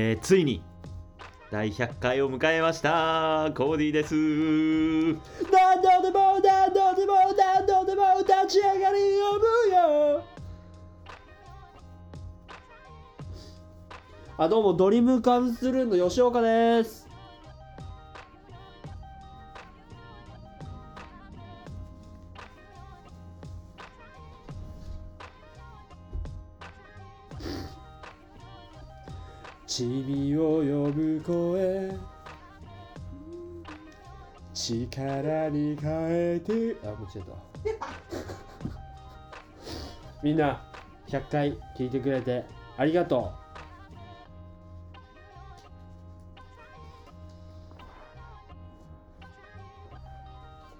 [0.00, 0.62] えーついに
[1.50, 4.14] 第100回を迎えましたコーディです。
[5.50, 10.22] 何度でも何度でも何度でも立ち上がり呼ぶよ。
[14.36, 17.07] あどうもドリームカムスルーの吉岡です。
[36.98, 37.32] 間違えた。
[40.22, 40.62] みんな
[41.06, 42.44] 100回聞いてくれて
[42.76, 43.32] ありがと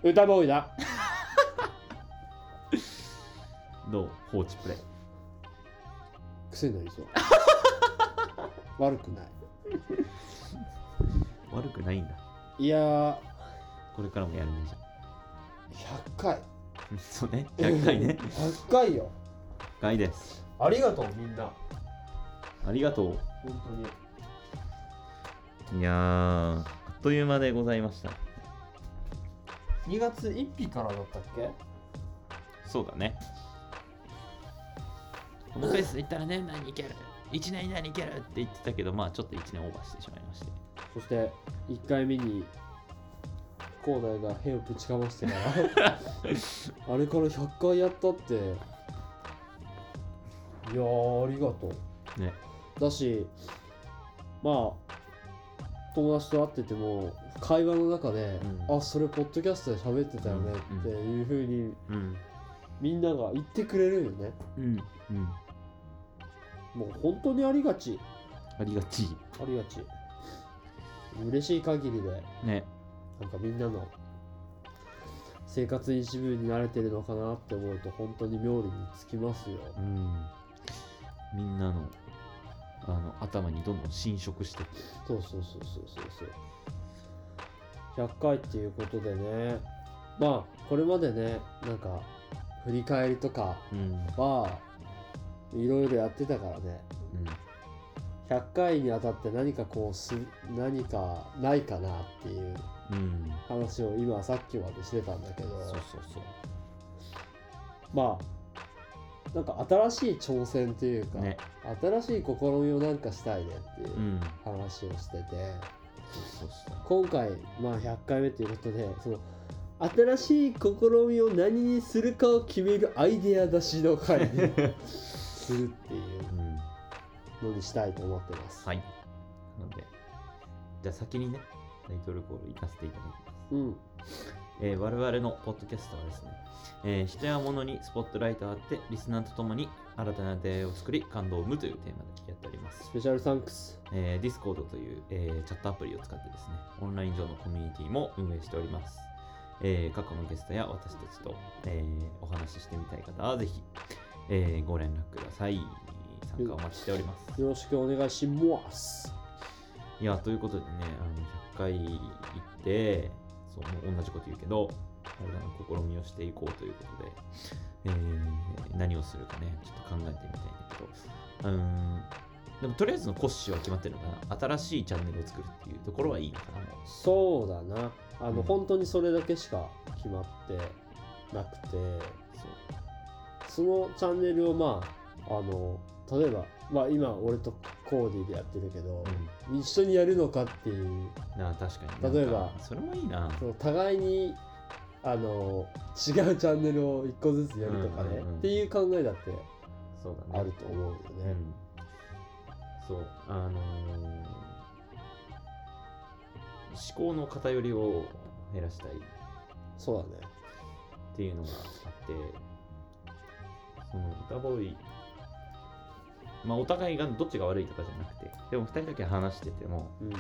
[0.05, 0.09] う。
[0.11, 0.71] 歌ボーイだ。
[3.91, 4.79] どう放置プレイ。
[6.53, 7.07] 癖になりそう。
[8.79, 9.27] 悪くない。
[11.53, 12.15] 悪くないんだ。
[12.59, 13.17] いやー。
[13.97, 14.88] これからもやるねじゃ
[15.73, 16.35] 100回。
[16.35, 16.41] あ
[16.99, 17.47] そうね。
[17.57, 18.19] 100回ね。
[18.21, 19.11] 100回よ。
[19.59, 20.45] 100回です。
[20.59, 21.53] ありがとうみんな。
[22.67, 23.19] ありがとう。
[23.43, 23.63] 本
[25.71, 25.81] 当に。
[25.81, 25.95] いやー
[26.61, 28.11] あっという間でございました。
[29.87, 31.51] 2月1日からだったっけ？
[32.67, 33.19] そうだね。
[35.53, 36.91] このペースでいったら年内にいける
[37.33, 40.47] ？1年以内にいけるって言ってたけどまあちょっと1年オーバーしてしまいまして。
[40.95, 41.33] そして
[41.69, 42.45] 1回目に
[43.85, 45.33] 広大が屁をぶちかましてか
[45.81, 45.99] ら
[46.95, 48.35] あれから100回やったって。
[48.35, 48.39] い
[50.77, 51.73] やーありがと
[52.17, 52.21] う。
[52.21, 52.33] ね。
[52.79, 53.27] だし
[54.43, 54.95] まあ
[55.95, 58.39] 友達と会ってても会話の中で、
[58.69, 58.77] うん。
[58.77, 60.81] あそれポッドキャストで喋ってたよねうん。
[60.81, 62.17] っていうふうにうん。
[62.81, 64.33] みんなが言ってくれるよね。
[64.59, 65.29] うんうん。
[66.75, 67.99] もう本当にありがち。
[68.59, 69.17] ありがち。
[69.41, 69.83] ありがち。
[71.25, 72.11] 嬉しい限りで。
[72.45, 72.65] ね
[73.21, 73.87] なんかみんなの
[75.47, 79.57] 生活に一部に慣れてるのかなって思うと本当に妙利につきますよ。
[79.79, 80.27] うん。
[81.35, 81.83] みんなの
[82.87, 84.63] あの頭にどんどん侵食して
[85.07, 86.05] そうそうそうそうそう
[87.97, 88.07] そう。
[88.07, 89.59] 100回っていうことでね、
[90.21, 92.01] まあこれまでね、なんか
[92.65, 94.07] 振り返りとかうん。
[94.17, 94.59] は
[95.55, 96.81] いろいろやってたからね、
[98.29, 100.15] 100回にあたって何かこうす、
[100.51, 102.78] 何かないかなっていううんうん
[103.49, 105.81] 話を今さっきまでしてたんだけど、そうそう
[106.15, 106.23] そう
[107.95, 111.37] まあなんか新しい挑戦っていうか、ね。
[111.83, 114.21] 新しい試みをなんかしたいねっていううん。
[114.45, 115.25] 話をしてて、
[116.39, 119.19] そうそう今回まあ100回目ということでその
[119.81, 124.29] 新しい試みを何にするかを決めるアイデア出しの回に
[124.87, 126.29] するっていう
[127.43, 128.67] うんのにしたいと思ってます。
[128.67, 128.79] はい。
[128.79, 129.85] なので
[130.83, 131.39] じゃあ先にね
[131.89, 133.77] タイトルコール行かせていただきますうん、
[134.61, 136.31] えー我々のポッドキャストはですね、
[136.85, 142.91] えー人や物にスポットライトを当て、リスナーと共に新たな出会いを作り、感動を生むというテーマでやっておりますス。
[142.93, 143.81] ペシャルサンクス。
[143.93, 148.99] えー、Discord という、えーチャットアプリを使ってですね、オンライン上のコミュニティも運営しております。
[149.63, 151.35] えー過去のゲストや私たちと、
[151.67, 153.63] えーお話ししてみたい方はぜひ、
[154.29, 155.59] えーご連絡ください。
[156.37, 157.41] 参加お待ちしております。
[157.41, 159.15] よろしくお願いします。
[160.01, 160.87] いや、ということでね、あの
[161.48, 162.01] 100回行
[162.61, 163.11] って、
[163.53, 164.71] そう、同じこと言うけど、
[165.19, 167.13] 新たな試みをしていこうということで、
[167.87, 170.33] えー何をするかね、ちょっと考えてみたいんだ
[170.71, 172.03] けど、うーん、
[172.61, 174.37] でもとりあえずの骨子は決まってるのかな。
[174.37, 177.91] 新しいチャンネルを作るっていうところはいいのかな、もそうだな。
[178.21, 182.01] あの、うん本当にそれだけしか決まってなくて、う。
[183.49, 184.81] そのチャンネルをま
[185.29, 185.79] ああの
[186.13, 187.53] 例えば、まあ、今俺と
[187.89, 189.05] コーディでやってるけど、
[189.47, 189.59] そう。
[189.59, 191.05] 一緒にやるのかっていううん。
[191.37, 192.15] なあ、確かに。
[192.15, 193.31] 例えばそれもいいな。
[193.39, 194.35] その互いに
[195.03, 195.67] あの
[195.97, 199.21] 違うチャンネルを一個ずつやるとかね、うんうんうんっていう考えだって
[200.03, 200.41] そうだね。
[200.41, 201.01] あると思うよね。
[201.25, 201.55] うん。
[202.87, 204.39] そう、あのー
[206.97, 208.05] 思考の偏りを
[208.53, 208.91] 減らしたい。
[209.79, 210.33] そうだね。
[211.15, 212.13] っていうのがあって、
[213.91, 214.77] その歌ボーイ、
[216.49, 220.13] まあお互いがどっちが悪いとかじゃなくて、でも二人だけ話してても、うん、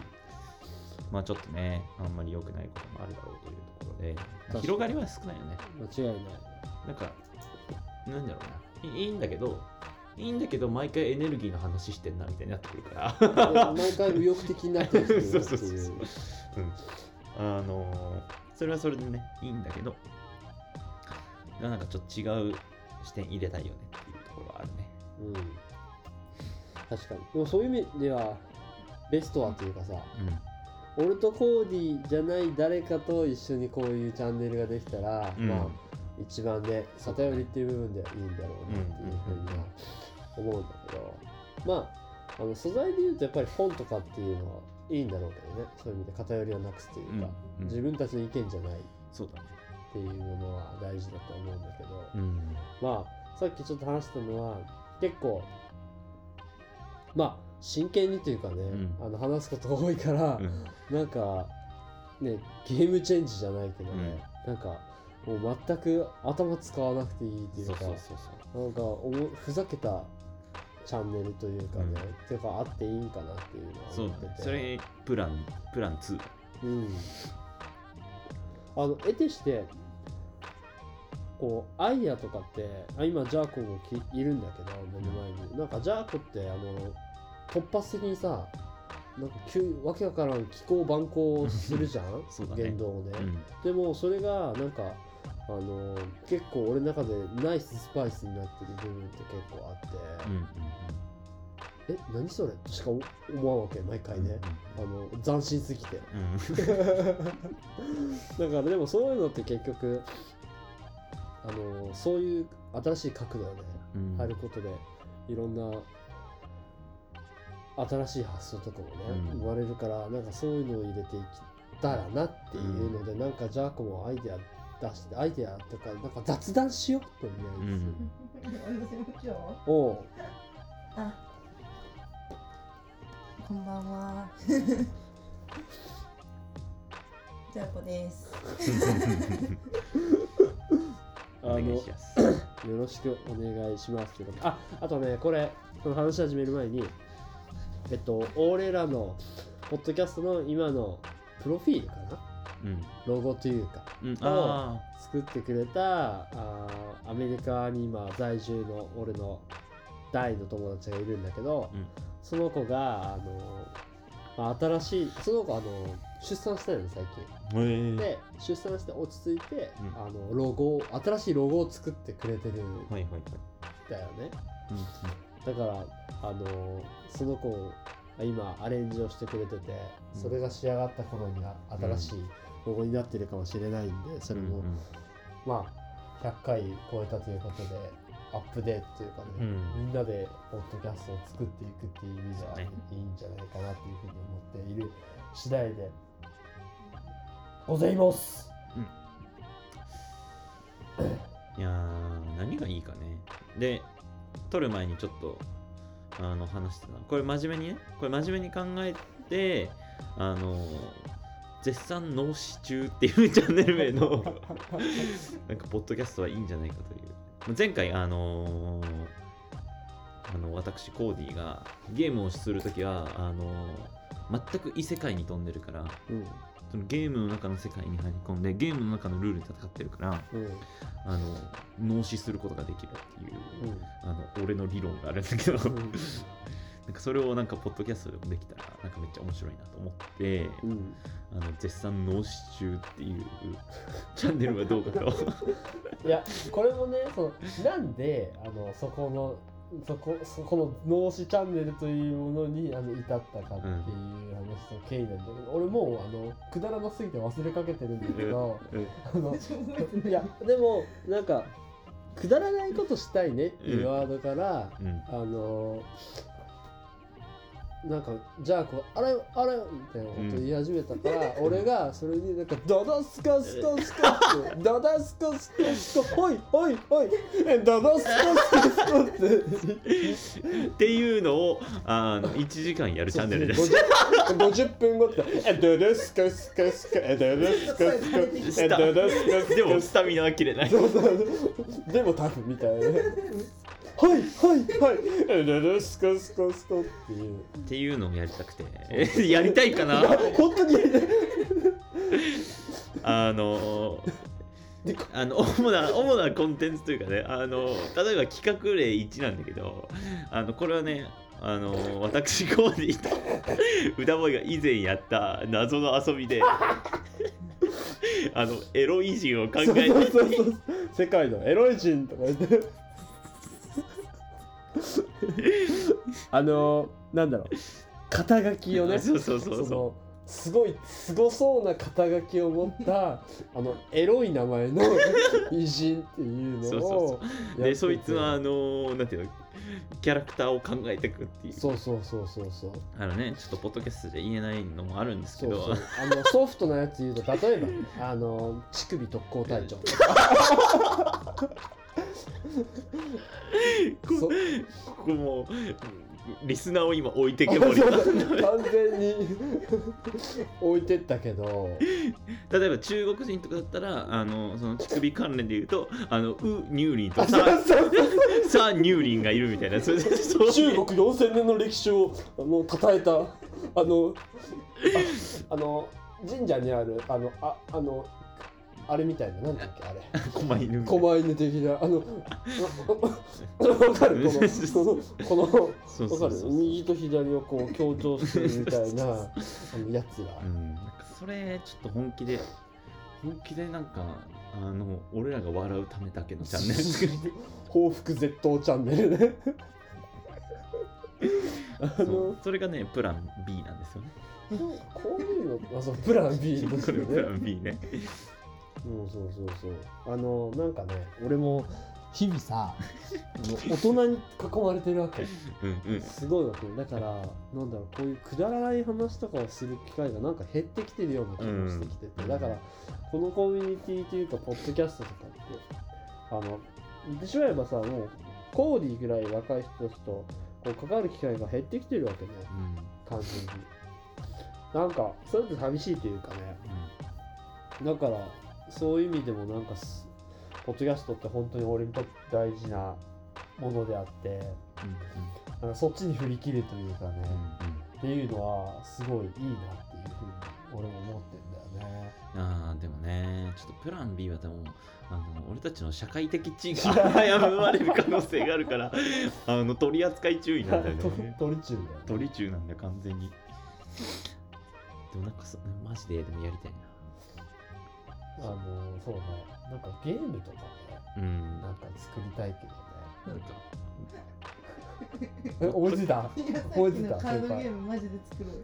[1.10, 3.92] まあちょっとね、あんまり良くないこともあるだろうというとこ
[4.52, 5.56] ろで広がりは少ないよね。
[5.96, 6.24] 間違いない。
[6.86, 7.12] なんか、
[8.06, 8.40] なんだろ
[8.84, 9.60] うな、いいいんだけど、
[10.16, 13.72] いいんだけど、毎回エネルギーの話してんなみたいになってくるから。
[13.72, 15.22] 毎回右翼的になってるっていう。
[15.32, 15.96] そうそうそうそう。
[17.38, 19.94] うん、あのーそれはそれでねいいんだけど
[21.62, 22.54] なんかちょっと違う
[23.04, 24.88] 視点入れたいよねっていうところはあるね。
[25.20, 25.34] うん、
[26.88, 27.20] 確かに。
[27.32, 28.36] でもそういう意味では、
[29.10, 29.94] ベストはというかさ
[30.98, 31.06] うん。
[31.06, 35.48] 俺とコーディじゃない誰かと一緒にこういうチャンネルができたら、うん。
[35.48, 35.66] まあ
[36.20, 39.64] 一番ね偏りっていう部分ではいいんだろうなっていうふうには
[40.36, 41.14] 思うんだけど、
[41.64, 41.88] ま
[42.36, 45.68] ああの素材で言うとやっぱり本とかっていうのはいいんだろうけどね。
[45.76, 47.22] そういう意味で偏りをなくすというか、うん。
[47.22, 47.64] うん。
[47.66, 48.74] 自分たちの意見じゃないっ
[49.92, 52.56] ていうものは大事だと思うんだけど、うん。
[52.82, 54.58] まあさっきちょっと話したのは
[55.00, 55.42] 結構
[57.14, 58.96] まあ真剣にというかね、ん。
[59.00, 60.96] あの話すことが多いから、うん。
[60.96, 61.46] なんか
[62.20, 64.78] ねゲームチェンジじゃないけどね、なんか
[65.26, 70.02] もう全く頭使わなくていいっていうかなんかおもふざけた
[70.86, 71.94] チャンネルというかね、うん。
[71.96, 71.96] っ
[72.28, 74.42] ていうかあっていいんかなっていうのは思ってて。
[74.42, 75.44] それプラン
[75.74, 76.20] プラン2
[76.62, 76.88] うん。
[78.76, 79.64] あの得てして
[81.38, 82.68] こうアイデアとかって
[82.98, 85.58] あ今ジャーコもきいるんだけど目の前に。
[85.58, 86.92] なんかジャーコってあの
[87.48, 88.46] 突発的にさ
[89.16, 92.22] なんか急わけわからん気候蛮行するじゃん？
[92.30, 92.62] そうだね。
[92.64, 93.38] 言動をね、うん。
[93.64, 94.82] でもそれがなんか
[95.48, 95.96] あの
[96.28, 99.96] 結構俺の中でナイススパイスになってる部分って結構あって、
[100.26, 100.46] うんうん
[101.90, 102.52] え何それ？
[102.52, 103.00] としか思
[103.50, 104.38] わんわけ毎回ね、
[104.76, 105.96] あの斬新すぎて。
[105.96, 107.16] うん。
[108.38, 110.02] だからでもそういうのって結局
[111.48, 112.46] あのそういう
[112.84, 113.50] 新しい角度で
[113.94, 114.16] うん。
[114.18, 114.68] 入ることで
[115.28, 115.70] いろんな
[117.88, 118.92] 新しい発想とかもね、
[119.32, 119.38] うん。
[119.38, 121.22] 生まれるからなんかそういうのを入れていっ
[121.80, 124.36] たらなっていうので、なんかジャーコもアイデア
[124.80, 127.72] 出してアイデアとかなんか雑談しようとりあえず、
[129.26, 129.34] うん。
[129.66, 129.98] おう。
[130.96, 131.14] あ。
[133.46, 134.28] こんばんは。
[137.54, 138.30] じゃあこです
[141.48, 141.82] あのよ
[142.78, 144.40] ろしくお願いしますということ。
[144.40, 145.50] でああとねこれ
[145.82, 146.84] この話し始める前に
[147.90, 149.16] えっと俺らの
[149.70, 150.98] ポッドキャストの今の
[151.42, 152.18] プロフィールかな？
[152.64, 152.84] うん。
[153.06, 153.84] ロゴというか。
[154.02, 154.18] うん。
[154.20, 159.38] あ作ってくれたあーアメリカに今在住の俺の
[160.12, 161.86] 大の友達がいるんだけど、うん。
[162.22, 163.84] その子があの、まあ、
[164.60, 165.86] 新しいその子あの
[166.22, 167.94] 出産したよね最近。
[167.94, 167.96] え。
[167.96, 170.02] で出産して落ち着いて、うん。
[170.02, 172.62] あのロゴを新しいロゴを作ってくれてる。
[172.62, 173.90] んはいはいはい。
[173.90, 174.30] だよね。
[174.70, 175.84] うんだから
[176.22, 177.50] あのその子
[178.18, 179.72] が今アレンジをしてくれてて
[180.14, 182.24] それが仕上がった頃には新しい
[182.66, 184.78] ロゴになってるかもしれないんでそれも、うん
[185.46, 185.88] まあ
[186.26, 187.68] 100回超えたということで
[188.32, 189.86] アップデートというかね、うん。
[189.86, 194.92] みんなでポッドキャストを作っていくっていう意味ではいいんじゃないかなっていうふうに思っている
[195.34, 195.90] 次第で。
[197.66, 198.50] ございます。
[201.56, 203.18] いやー何がいいかね。
[203.58, 203.82] で
[204.50, 205.38] 撮る前にちょっと
[206.20, 207.80] あの話してたこれ真面目にね。
[207.98, 208.94] これ真面目に考え
[209.28, 209.70] て
[210.16, 210.56] あの
[211.62, 214.22] 絶賛脳死中っていうチャンネル名の
[215.48, 217.00] なんかポッドキャストはいいんじゃないかという
[217.56, 219.06] 前回あのー
[220.34, 221.64] あの私コーディが
[221.94, 223.98] ゲームをするときはあのー
[224.30, 226.26] 全く異世界に飛んでるからうん。
[226.70, 230.48] そのゲームの中の世界に入り込んでゲームの中のルールで戦ってるからうん。
[231.06, 231.36] あの
[231.80, 233.80] 脳死することができるっていう、うん。
[234.02, 235.74] あの俺の理論があるんだけど、うん。
[236.86, 240.94] なんかそれをなんかポッドキャストでもできたらなんかめっちゃ面白いなと思って、うん
[241.32, 243.24] あの絶賛脳死中っていう
[244.16, 245.06] チャンネルはどうかと。
[246.06, 247.32] いやこれもねその
[247.64, 249.34] なんであのそこの
[249.86, 258.86] そこそこの脳死チャンネルというものにあの至ったかっていう話と経緯なんだけど、俺もうあのくだらなすぎて忘れかけてるんだけどうん。
[259.14, 259.36] あの
[260.08, 261.44] いやでもなんか
[262.16, 265.02] くだらないことしたいねっていうワードから、うん。
[265.08, 265.82] あの
[267.84, 277.08] なんかじゃあこうあれよあれよみたいなこと言い始めたから、俺がそれになんかダダスカスカスカってダダスカスカスカほいほいほい
[277.46, 279.36] えダダスカスカスカって
[280.66, 283.72] っていうのをあの1時間やるチャンネルです。
[283.72, 290.70] 50, 50分後ってえダダスカスカスカえダダスカスカえダダスカスカでもスタミナは切れない。
[290.70, 291.26] そうそう
[291.92, 293.00] でもタフみたいなね
[294.00, 294.20] はいはい
[294.80, 297.38] はいえダダスカスカスカっていう
[297.68, 298.64] っていうのをやりたくて。
[298.90, 300.00] えやりたいかな？
[300.00, 301.02] 本当にやりたい。
[303.02, 304.02] あの
[305.12, 309.86] あの 主な主なコンテンツというかねあの例えば企画例1なんだけど
[310.30, 311.06] あのこれはね
[311.42, 313.10] あの私コーディと
[313.98, 316.40] 歌ボーイが以前やった謎の遊びで
[318.34, 319.92] あのエロイ人を考えて。
[320.94, 322.60] 世界のエロい人とか言って。
[326.30, 327.48] あのなんだろう。
[328.10, 329.94] 肩書きをね そうそうそうその
[330.26, 333.12] すごいすごそうな肩書きを持った
[333.56, 334.82] あのエロい名前の
[335.50, 337.20] 偉人っていうのを
[337.56, 339.30] でそいつはあのなんていうの
[340.02, 341.52] キャラクターを考えていくっていう。
[341.52, 342.72] そうそうそうそうそう。
[342.98, 345.62] あのねちょっとポッドキャストで言えないのもあるんですけど。
[345.62, 345.84] そうそう。
[346.00, 347.56] あのソフトなやつ言うと例え
[347.98, 349.76] ばあの乳首特攻隊長。
[349.76, 349.82] こ
[354.86, 355.46] ここもう
[356.42, 357.80] リスナーを今置いてけぼり。
[357.80, 357.90] 完
[358.72, 359.14] 全に
[360.60, 361.70] 置いてったけど。
[362.50, 366.36] 例えば中国人とかだったらあのその乳首関連で言うとあのウ・
[366.70, 367.28] ニューリンとサ
[368.48, 369.80] サ・ニューリンがいるみたいな。
[369.80, 374.14] それそう中国4000年の歴史をあの称えたあの
[375.50, 375.88] ああの
[376.28, 378.06] 神社にあるあのああの
[378.90, 380.00] あれみたいななんだっけあれ。
[380.32, 381.00] 狛犬みたいな。
[381.00, 381.78] 狛犬的な。
[381.82, 382.02] あの
[383.60, 384.24] あわかる？
[384.24, 384.96] この
[385.28, 386.52] このそうそわかるうそう。
[386.52, 389.08] 右と左をこう強調してるみたいな あ
[389.78, 392.40] のやつらうん、なんかそれちょっと本気で
[393.22, 394.16] 本気でなんか
[394.54, 397.12] あの俺らが笑うためだけのチャンネル作り。
[397.68, 399.34] 報復絶倒チャンネルね。
[401.80, 404.10] あそのうそれがねプラン B なんですよね。
[404.94, 407.78] こういうのあそうプラン B ですこれプラン B ね
[408.86, 410.14] うんそうそうそう。
[410.14, 411.64] あのなんかね俺も
[412.12, 412.74] 日々さ
[413.68, 414.20] 大人に囲
[414.62, 415.22] まれてるわけ。
[415.62, 416.00] うんうん。
[416.00, 416.66] すごいわけ。
[416.76, 417.00] だから
[417.54, 422.58] なんだろうこういうくだらない話とかをする機会がなんか減ってきてるような気もしてきてて、うんだから
[423.10, 425.34] このコミュニティというかポッドキャストとかって
[426.30, 426.58] あの
[427.06, 428.10] 言ってしまえばさもう
[428.52, 430.24] コーディぐらい若い人たちとこ
[430.66, 432.30] う関わる機会が減ってきてるわけね
[433.08, 433.46] 完全に。
[434.74, 436.58] なんかそれって寂しいというかね。
[437.82, 438.18] だから
[438.70, 440.06] そういう意味でもなんかす
[440.64, 442.94] ポッドキャストって本当に俺にとって大事な
[443.58, 444.32] ものであってう
[444.86, 447.78] んなんかそっちに振り切るというかね、うんうん。
[447.98, 449.44] っていうのはすごいいいなっていう
[450.16, 450.32] ふうに
[450.72, 452.12] 俺も思ってんだよね。
[452.36, 454.54] あーでもねちょっとプラン B はでも
[455.10, 456.92] あの俺たちの社会的地位が
[457.40, 458.92] 危ぶまれる可能性があるから
[459.48, 461.88] あの取り扱い注意なんだよ とね鳥中だよ、ね。
[462.06, 463.30] 取り中なんだよ完全に。
[465.12, 465.58] でもなんかそ
[465.88, 466.72] マジででもやりたい
[468.40, 468.56] あの
[469.04, 469.20] そうね。
[469.70, 470.62] なんかゲームとかね
[471.16, 472.78] なうんなんか作りたいけどね。
[473.26, 473.40] なん。
[473.40, 473.46] か
[475.60, 478.54] え思いついたいやさっき思いついたのカードゲームマジで作ろう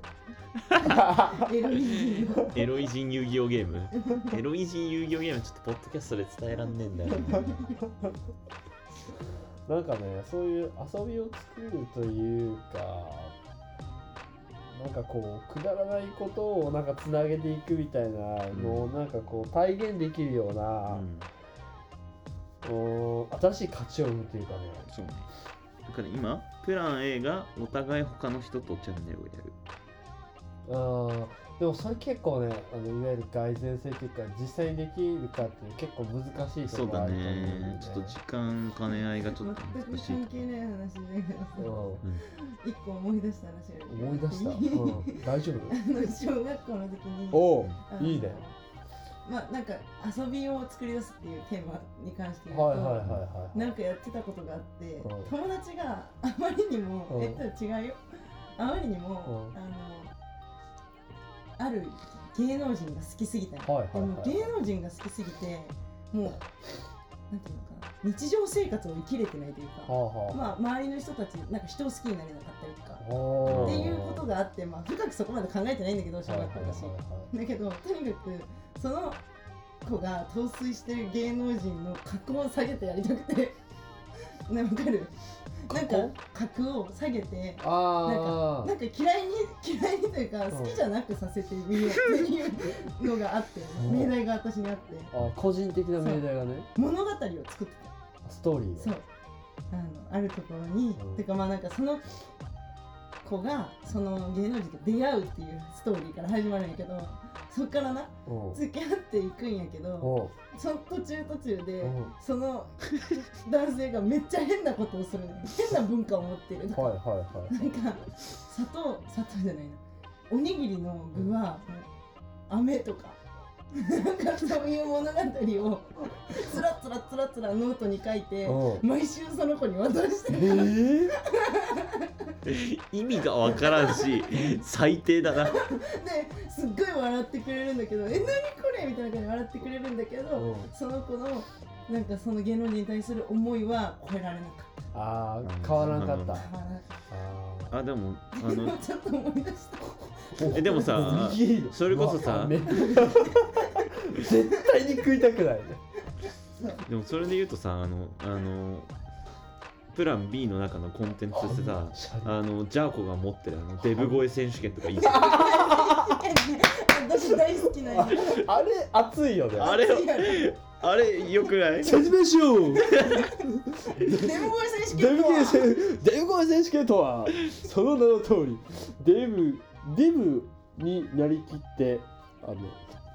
[2.37, 3.88] よエロイ人遊戯王ゲーム？
[4.37, 7.11] エロイ人遊戯王ゲームちょっとポッドキャストで伝えらんねえんだよ。
[9.69, 12.81] ななんかねそういう遊びを作るというか
[14.85, 21.21] なんかこうくだらないことをなんかつなげていくみたいなのをなんかこう体現できるような、うん。
[22.71, 24.59] うん新しい価値を生むというかね。
[24.91, 25.12] そうね。
[25.87, 29.53] だから今プラン A がお互い他の人とチャンネルをやる。
[30.71, 37.81] あーでもそれ結構ねあのいわゆる蓋然性というか実際にできるかっていう結構難しいそうだところあると思うんだよね。
[37.81, 39.63] ちょっと時間兼ね合いがちょっと。
[39.63, 41.01] 難しい関係ない話だ
[41.57, 41.99] けど
[42.67, 43.55] 一個思い出した話
[43.93, 45.57] 思い出した、うん、大丈夫？
[45.71, 47.67] あの小学校の時にお
[48.01, 48.35] いいね。
[49.31, 49.73] まあなんか
[50.05, 55.25] 遊びを作り出すっていうテーマに関して言うと、はいはいはいはいなんかやってたことがあって、うん。
[55.31, 57.23] 友達があまりにも、うん。
[57.23, 57.95] えっと違うよ。
[58.59, 59.57] あまりにも、うん。
[59.57, 59.94] あの
[61.64, 61.87] ある
[62.37, 65.61] 芸能人が好きすぎたの、はいはいはいでも芸能人が好きすぎて
[66.12, 66.33] もう
[67.30, 68.11] なんていうのかな。
[68.16, 70.35] 日常生活を生きれてないというか、はあはあ。
[70.35, 72.94] まあ、周りの人たちなんか人を好きになれなかったりとか。
[72.94, 78.40] っていうことがあって、まあ、深くそこまで考えてないんだけど小学校だし、はいだけどとにかく
[78.80, 79.12] その
[79.88, 83.54] 子が陶酔してる芸能人の格を下げてやりたくて
[84.51, 85.07] ねわかる。
[85.73, 85.97] なんか
[86.35, 89.33] 格を下げてあなんか嫌いに
[89.65, 90.51] 嫌いにというかん。
[90.51, 92.33] 好きじゃなくさせてみよう って
[93.03, 93.99] いうのがあってうん。
[93.99, 94.97] 命題が私にあって。
[95.15, 96.63] ああ個人的な命題がね。
[96.77, 97.73] 物語を作って
[98.29, 98.95] ストーリーたそう。
[99.73, 101.17] あのあるところに、うん。
[101.17, 101.99] てかまあなんかその
[103.38, 107.00] 子がその芸能人と出会うっていうストーリーから始まるんやけど
[107.50, 108.50] そっからなう。
[108.50, 111.87] ん付き合っていくんやけどその途中途中でう。
[111.88, 112.67] んその
[113.50, 115.37] 男性がめっちゃ変なことをするのよ。
[115.73, 117.53] 変な文化を持ってるはいはいはい。
[117.53, 119.71] なんか砂糖砂糖じゃないな。
[120.31, 121.59] おにぎりの具は
[122.50, 123.09] 飴とか
[123.75, 125.81] なんかそういう物語を
[126.52, 128.88] つらつらつらつらノートに書いてうん。
[128.88, 131.11] 毎週その子に渡してえー、
[132.93, 134.25] 意味がわからんし
[134.62, 135.45] 最低だな。
[135.45, 135.50] で
[136.49, 138.26] すっごい笑ってくれるんだけど「え何こ
[138.78, 140.57] れ?」みたいな感じで笑ってくれるんだけど、うん。
[140.73, 141.43] その子の
[141.91, 144.57] なんかその芸能人に対する思いは超えられなかっ
[144.95, 145.00] た。
[145.00, 145.49] あうん。
[145.49, 146.33] あ変わらんかった。
[146.33, 146.37] あ
[147.73, 150.05] ああでも あのちょっと思い出した。
[150.57, 151.31] えでもさ
[151.73, 152.49] それこそさ
[154.17, 155.61] 絶対に食いたくないね
[156.88, 158.83] でもそれで言うとさあのあの
[159.95, 161.87] プラン B の中のコンテンツとしてさ
[162.25, 165.14] あのジャーコが持ってるあのデブ声選手権とかいいじゃん
[167.09, 168.09] 私大好きなんや
[168.49, 169.87] あれ熱いよねあれ
[170.87, 171.85] あれよくない？
[171.85, 172.75] 説明しよう。
[172.75, 172.87] デブ
[174.50, 175.35] 声選手デブ権とは？
[175.35, 177.26] 系選デブ声選手権とは
[177.69, 178.59] その名の通り
[179.05, 179.59] デブ
[179.97, 180.49] デブ
[180.79, 182.00] になりきって
[182.43, 182.57] あの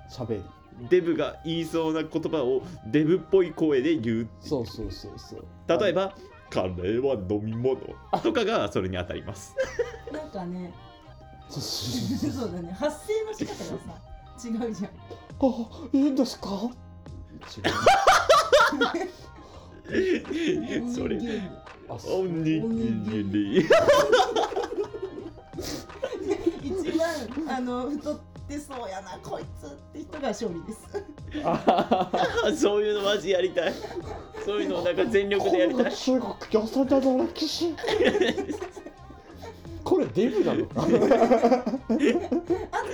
[0.09, 0.43] 喋る。
[0.89, 5.45] デブが言いそうな言葉をデブっぽい声で言うそうそうそうそう。
[5.67, 6.15] 例えば
[6.49, 7.81] 「カレーは飲み物」
[8.23, 9.53] とかがそれに当たります。
[10.13, 10.73] なんかね
[11.49, 12.71] そうそうそうそうだね。
[12.71, 14.01] 発声の仕方がさ
[14.47, 14.91] 違うじゃん。
[14.91, 16.71] あいいんですか？
[17.47, 17.61] そ
[21.07, 21.19] れ。
[21.91, 22.43] あそうおに
[23.05, 23.67] ぎり
[26.61, 30.79] 一番あの太ってそうやなこいつって人が勝利です。
[31.43, 32.11] あ
[32.55, 33.73] そういうのマジやりたい。
[34.45, 35.95] そういうのをなんか全力でやりたい。
[35.95, 37.75] 中国共産党の歴史
[39.89, 40.65] これデブなの？
[40.67, 40.99] か あず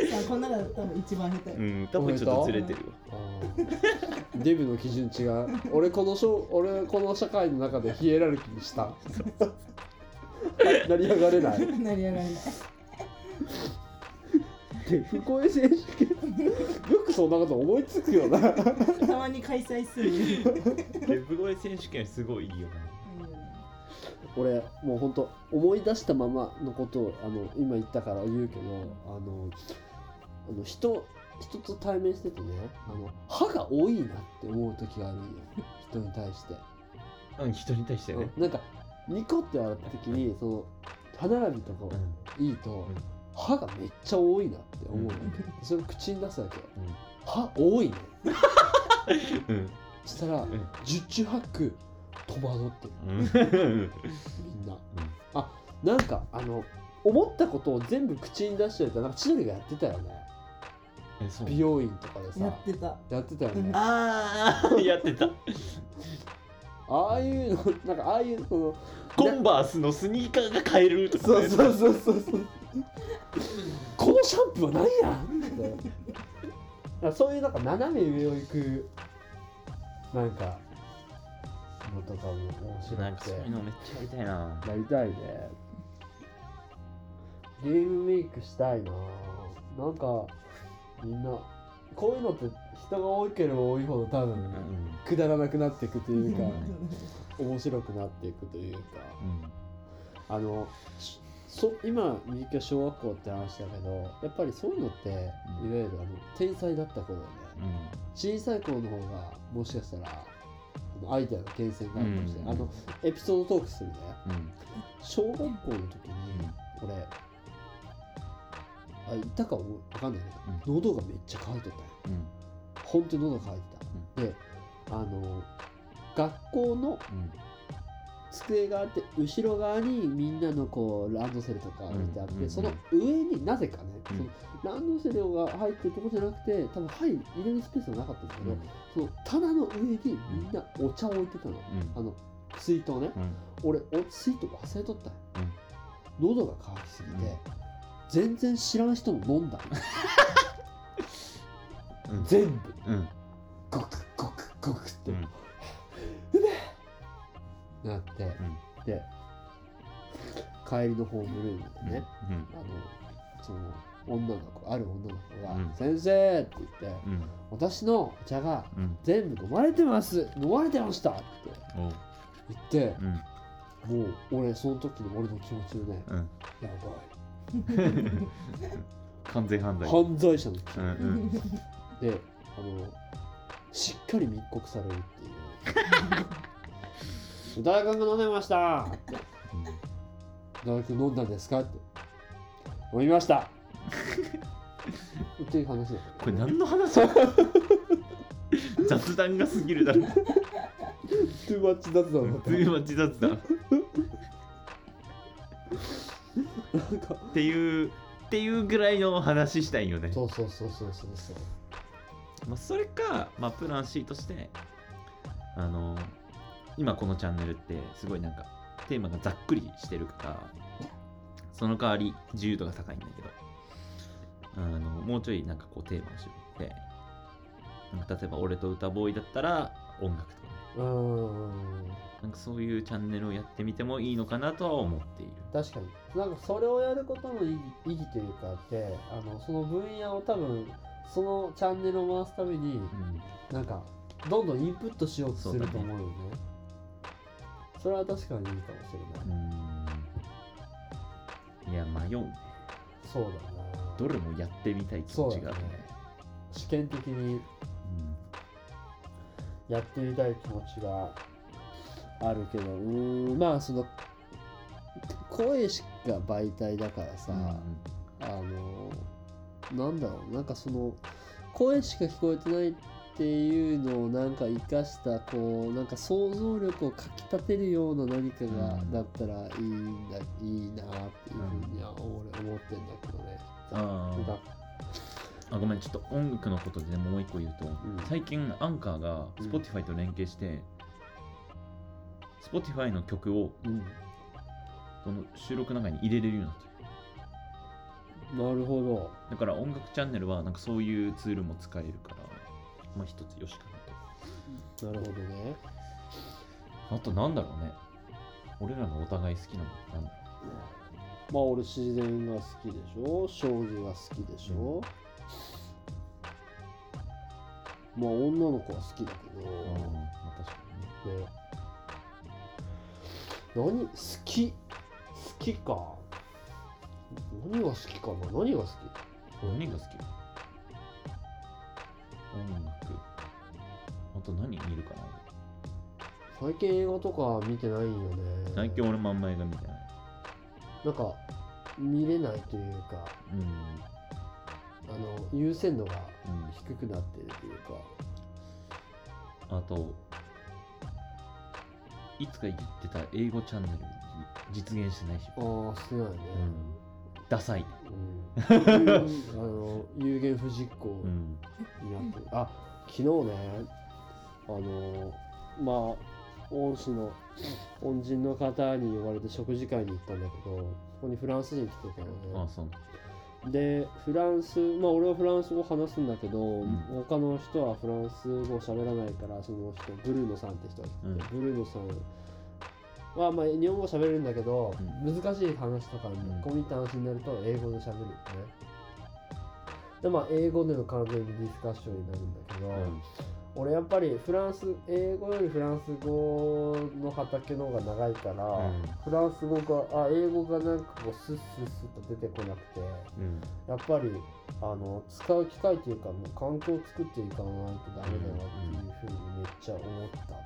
[0.09, 4.43] さんこの中だったら一番下手うん多分ちょっとずれてるわあー。
[4.43, 5.47] デブの基準違う？
[5.73, 8.93] 俺このしょ俺この社会の中でヒエラルキーにした？
[10.87, 11.59] 成り上がれない？
[11.59, 12.27] 成り上がれない。
[14.89, 15.75] デブ声選手
[16.05, 16.09] 権？
[16.09, 16.15] よ
[17.05, 18.39] くそんなこと思いつくよな。
[18.51, 20.11] たまに開催する
[21.07, 22.75] デブ声選手権すごいいいよな
[24.35, 28.61] 俺もうほんと思い出したままのことをあの今言ったから言うけど
[29.07, 29.49] あの
[30.49, 31.05] あの人
[31.39, 32.47] 人と対面しててね
[32.87, 34.07] あの歯が多いなっ
[34.41, 35.27] て思う時があるんよ。
[35.89, 36.55] 人に対して、
[37.39, 38.29] うん人に対してね。
[38.37, 38.59] なんか
[39.07, 40.65] ニコって笑った時にその
[41.17, 41.95] 歯並びとか
[42.39, 42.85] いいと、ん。
[43.35, 45.53] 歯がめっちゃ多いなって思うわけ、うん。
[45.61, 46.57] それを口に出すわけ。
[47.25, 47.95] 歯多いね
[49.49, 49.69] うんうん。
[50.05, 50.69] そしたらん。
[50.85, 51.75] 十中八九
[52.27, 54.77] 戸惑ってみんな、
[55.33, 55.51] あ
[55.83, 56.63] なんかあの
[57.03, 60.25] 思ったことを全部口に出しちゃうとなんか千鳥がやってたよね。
[61.45, 62.39] 美容院とかでさ。
[62.39, 62.97] やってた。
[63.09, 63.71] やってたよね。
[63.73, 65.29] ああ やってた。
[66.87, 68.75] ああいうのなんかああいうその
[69.15, 72.45] コンバースのスニーカーが買えるとかそうそうそうそうそう。
[73.97, 75.61] このシャンプーは何やって。
[75.65, 75.77] だか
[77.01, 78.89] らそういうなんか斜め上を行く
[80.13, 80.57] なんか
[81.95, 84.61] のとかも面白なんかくてそういうのめっちゃやりたいな。
[84.67, 85.15] やりたいね。
[87.63, 88.91] ゲームメイクしたいな。
[89.77, 90.27] なんか
[91.03, 91.39] みんな
[91.95, 92.45] こういうのって
[92.87, 94.53] 人が多ければ多いほど多分うん
[95.05, 96.43] くだらなくなっていくというか
[97.39, 97.47] うん。
[97.49, 98.81] 面白くなっていくというか。
[99.21, 100.35] うん。
[100.35, 100.67] あの
[100.99, 103.89] しそ今みゆきは小学校って話だけど
[104.23, 105.19] やっぱりそういうのっていわ
[105.61, 106.05] うんゆるあの
[106.37, 107.25] 天才だった頃ね。
[107.59, 107.65] うん。
[108.13, 110.25] 小さい頃の方がもしかしたら
[111.09, 112.49] アイデアの源泉があるかもしれない、うん。
[112.49, 112.69] あの
[113.03, 113.95] エピソードトークするね。
[114.27, 114.51] うん。
[115.01, 115.79] 小学校の時に
[116.83, 116.97] 俺あ
[119.11, 119.61] 言ったかわ
[119.99, 120.27] かんないけ
[120.69, 122.25] ど、喉がめっちゃ渇いとったんようん。
[122.83, 123.67] 本当に喉が渇いて
[124.15, 124.35] た、で
[124.91, 125.43] あの
[126.15, 126.97] 学校のうん。
[128.31, 134.17] 机があって後ろ側にみんなのこうランドセルとか置いてあって、その上になぜかね、うん。
[134.17, 134.29] その
[134.65, 138.59] ランドセルが入ってるとこじゃなくて多分入入れるスペースがなかったんだけど、うん。
[138.93, 141.55] その棚の上にみんなお茶を置いてたの、
[141.95, 142.13] あの
[142.57, 143.35] 水筒ね、うん。
[143.63, 145.19] 俺お水筒忘れとったんよ。
[146.21, 146.27] うん。
[146.35, 147.21] 喉が渇きすぎて、うん。
[148.09, 149.59] 全然知らん人も飲んだ
[152.11, 152.23] うん。
[152.25, 152.73] 全部。
[152.87, 153.07] うん。
[153.71, 155.15] ゴクゴクゴクって、う
[157.87, 157.89] ん。
[157.89, 158.31] なって、
[158.85, 159.01] で
[160.67, 162.47] 帰りのホームルームでね、うん。
[162.53, 162.63] あの
[163.43, 163.59] その
[164.07, 171.23] 女の子ある女の子が「うん先生!」って言ってうん「私のお茶がうん全部飲まれてます飲まれてました!」って
[171.77, 171.91] おう
[172.49, 173.21] 言ってうん
[173.97, 176.95] もう俺その時の俺の気持ちでねうんやば
[179.33, 181.39] 完全犯罪い犯罪者の気うんうんで
[182.57, 182.87] あの
[183.71, 184.99] しっかり密告されるって
[187.59, 189.15] いう「大学飲んでました!」って
[190.65, 191.77] 「大学飲んだんですか?」って
[192.93, 193.47] 「飲みました!」
[195.43, 196.99] っていう話だよこれ何の話
[198.87, 200.01] 雑談が過ぎるだろ。
[200.01, 202.49] トゥーマッチ雑談だった。
[202.49, 203.31] ついまち雑談。
[203.31, 203.39] っ
[206.73, 207.15] なんか。
[207.33, 207.91] ていうっ
[208.29, 210.11] ていうぐらいの話したいんよね。
[210.11, 211.09] そうそうそうそうそう。
[211.15, 211.35] そう
[212.47, 214.49] まあ、それか、まあ、プラン C として
[215.55, 215.97] あの
[216.77, 218.45] 今このチャンネルってすごいなんか
[218.87, 220.51] テーマがざっくりしてるから
[221.53, 223.44] その代わり自由度が高いんだけど
[224.57, 226.75] あのもうちょいなんかこうテーマを絞って
[228.09, 230.53] 例えば俺と歌ボーイだったら音楽とかね。
[230.77, 231.87] うーん。
[232.21, 235.31] なんかそういうチャンネルをやってみてもいいのかなとは思っている。
[235.53, 235.87] 確かに。
[236.19, 240.67] なんかそれをやることの意義意義というかってあのその分野を多分
[241.07, 243.21] そのチャンネルを回すためにうん。
[243.51, 243.81] なんか
[244.29, 246.13] どんどんインプットしようとすると思うよね。
[247.81, 249.35] それは確かにいいかもしれない、うん
[251.71, 252.33] いや迷うね。
[253.05, 253.35] そうだな
[253.97, 255.85] どれもやってみたい気持ちがあるね。
[256.51, 257.41] 試験的に
[259.67, 261.13] やってみたい気持ちが
[262.21, 263.85] あるけどうーんまあその
[265.29, 267.59] 声しか媒体だからさ、うん
[268.21, 268.89] あの
[269.73, 270.95] なんだろうなんかその
[271.53, 272.73] 声しか聞こえてないっ
[273.17, 278.91] ていうのをなんか生かしたこうなんか想像力をかきたてるような何かがうん。
[278.91, 280.87] だったらいいんだいいなっ
[281.23, 283.54] ていうふうには俺思ってんだけどね。
[283.71, 284.15] あ
[285.51, 287.77] あごめんちょっと音楽のことでねもう一個言うと、ん。
[288.07, 289.51] 最近アンカーがうん。
[289.51, 290.61] Spotify と連携して、
[292.51, 293.81] Spotify の曲をうん、
[295.03, 296.65] この収録の中に入れれるようになって
[298.37, 298.43] る。
[298.43, 299.11] なるほど。
[299.29, 302.15] だから音楽チャンネルはなんかそういうツールも使えるから
[302.97, 303.65] まあ一つよしか
[304.81, 305.55] ななるほどね。
[306.89, 307.71] とあとなんだろうね。
[308.59, 310.15] 俺らがお互い好きなのなんだろ
[311.31, 313.27] まあ俺自然が好きでしょ？
[313.27, 314.81] 将棋が好きでしょ、
[317.97, 320.57] まあ女の子は好きだけど、う、うん、まあ確か
[321.05, 321.19] にね。
[321.19, 321.25] ね
[323.55, 323.89] 何好
[324.25, 324.55] き好
[325.39, 325.95] きか。
[327.51, 328.15] 何が好きかな？
[328.39, 328.69] 何が好き？
[329.43, 329.83] 何が好き？
[332.35, 332.69] 音楽。
[334.17, 335.01] あと何見るかな？
[336.39, 337.95] 最近映画とか見てないよね。
[338.53, 339.74] 最近俺もあんま映画見てない
[340.85, 341.13] なんか
[341.77, 343.81] 見れないというかうん
[344.87, 345.95] あの優先度が
[346.27, 348.05] うん低くなってるというか。
[349.51, 349.93] あと
[352.17, 353.77] いつか言ってた英語チャンネル
[354.51, 356.17] 実現してないし、ああしてないね、
[357.29, 357.65] ダサい、
[358.49, 358.63] うん、あ
[359.35, 361.37] の有言不実行うん。
[361.83, 362.49] になってる、あ
[362.87, 363.65] 昨日ね
[364.47, 365.13] あの
[365.61, 366.14] まあ
[366.51, 367.11] 恩師の
[367.81, 370.57] 恩人の方に呼ばれて食事会に行ったんだけど
[370.95, 372.11] そこにフランス人来てたのね。
[372.35, 373.51] あそう。
[373.51, 377.05] でフランスまあ俺はフランス語話すんだけど、ん。
[377.07, 381.87] 他の人はフランス語喋らないからその人ブルーノさんって人が来てて、ブルーノさん
[383.19, 386.13] はまあ日本語喋れるんだけど、難しい話とかん。
[386.41, 388.15] 込み入った話になると英語で喋るのね。
[390.01, 393.01] でまあ英語での完全にディスカッションになるんだけど、うん
[393.57, 398.83] 俺やっぱりフランス英語よりフランス語の畑の方が長いから、うん。
[399.05, 402.81] フランス語があ英語がなんかこうスッスッスッと出てこなくて
[403.17, 403.41] うん。
[403.67, 404.11] やっぱり
[404.61, 410.39] あの使う機会というかもう環境を作っていかないとダメだなっていうふうにめっちゃ思ったっていう、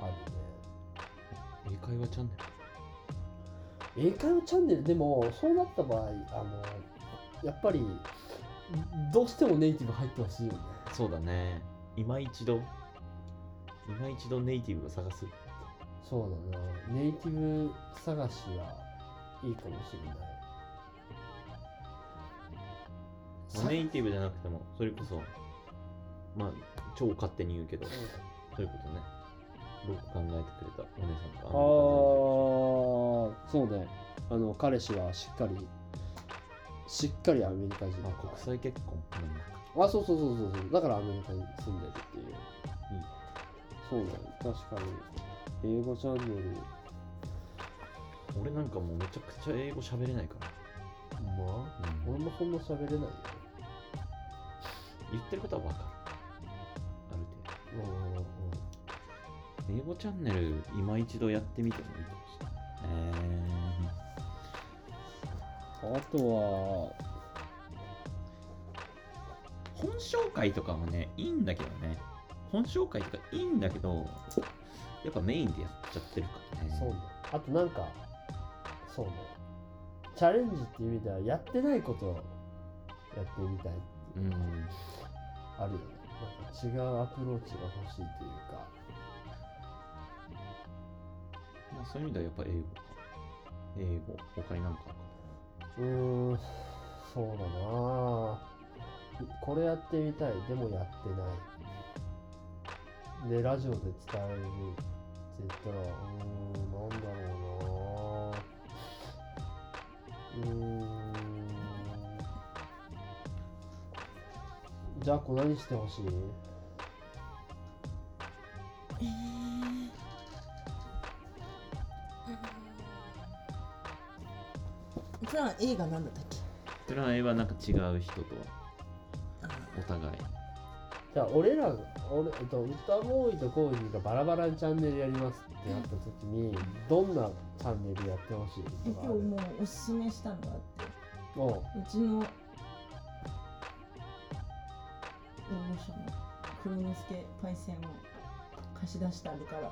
[0.00, 0.46] あるね
[1.72, 2.32] 英会話チャンネ
[4.08, 6.14] 英会話チャンネルでもそうなった場合あの
[7.42, 7.80] やっぱり
[9.12, 10.58] どうしてもネイティブ入ってほしいよね。
[10.88, 11.62] ルそうだね。
[11.96, 12.60] 今一度？
[13.88, 15.26] 今一度ネイティブを探す？
[16.02, 16.64] そうだな。
[16.92, 17.72] ネイティブ
[18.04, 18.64] 探しは
[19.44, 20.16] いいかもしれない。
[23.48, 25.22] さネイティブじゃなくてもそれこそ
[26.36, 26.52] まあ
[26.96, 27.92] 超勝手に言うけどそ
[28.58, 29.00] ういうことね。
[29.86, 31.46] 僕考えてくれたお姉さんと
[33.30, 33.86] あかあそうね。
[34.28, 35.66] あの彼氏はしっかり
[36.86, 37.96] しっかりアメリカ人。
[38.08, 39.02] あ国際結婚
[39.84, 40.70] あそうそうそうそうそう。
[40.72, 42.24] だからアメリカに住んでるっていう。
[42.24, 42.32] いい
[43.90, 44.06] そうね。
[44.42, 44.76] 確か
[45.62, 45.78] に。
[45.80, 46.56] 英語チャンネル。
[48.40, 50.46] 俺なんかもうめちゃくちゃ英語喋れないから、
[51.20, 51.66] ま？
[51.66, 53.08] あ俺もそんな喋れないよ。
[55.12, 55.84] 言ってることは分かる。
[57.12, 57.20] ある
[57.78, 58.24] うんうん。
[58.24, 62.54] 程度英語チャンネル今一度やってみてもいいかもしれない。
[62.84, 63.55] え
[65.94, 67.06] あとはー、
[69.74, 71.98] 本紹介とかもねいいんだけどね。
[72.50, 74.06] 本紹介とかいいんだけど
[75.04, 76.76] やっぱメインでやっちゃってるからね。
[76.78, 76.96] そうね。
[77.32, 77.88] あとなんか
[78.88, 79.12] そうね。
[80.16, 82.14] チャレンジっていう意味ではやってないことを
[83.16, 83.74] やってみたいっ
[84.14, 84.32] ていううん。
[85.58, 85.84] あるよね。
[86.42, 88.06] なんか違うアプローチが欲しいという
[88.50, 88.66] か。
[91.74, 92.62] まあ、そういう意味ではやっぱ英語。
[92.62, 92.82] か
[93.78, 94.16] 英語。
[94.34, 95.05] 他に何かあるか
[95.78, 96.38] うーん
[97.12, 97.48] そうだな。
[99.42, 101.16] これやってみたいでもやってな
[103.26, 104.38] いでラジオで伝えるっ
[104.76, 104.82] て
[105.40, 107.10] 言ったらうーんなんだろ
[107.60, 107.62] う
[108.32, 110.36] な。
[110.36, 110.52] うーん。
[114.98, 116.06] じゃあこ何してほしい？
[119.00, 119.45] えー。
[125.26, 126.36] うんそれは映画なんだったっけ？
[126.88, 128.24] それは絵はなんか違う人と
[129.78, 130.18] お互い。
[131.14, 131.72] じゃあ俺ら
[132.12, 136.56] 俺、えっと、歌ボーイとコーヒーがバラバラにチャンネルやりますってなった時に
[136.88, 139.14] どんなチャンネルやってほしいえとかある？
[139.14, 140.60] 今日もうおすすめしたのがあって。
[141.36, 141.50] おう。
[141.50, 142.28] うちのどう
[145.78, 146.12] しよう
[146.62, 147.78] 黒之助パイセンを
[148.80, 149.70] 貸し出してあるから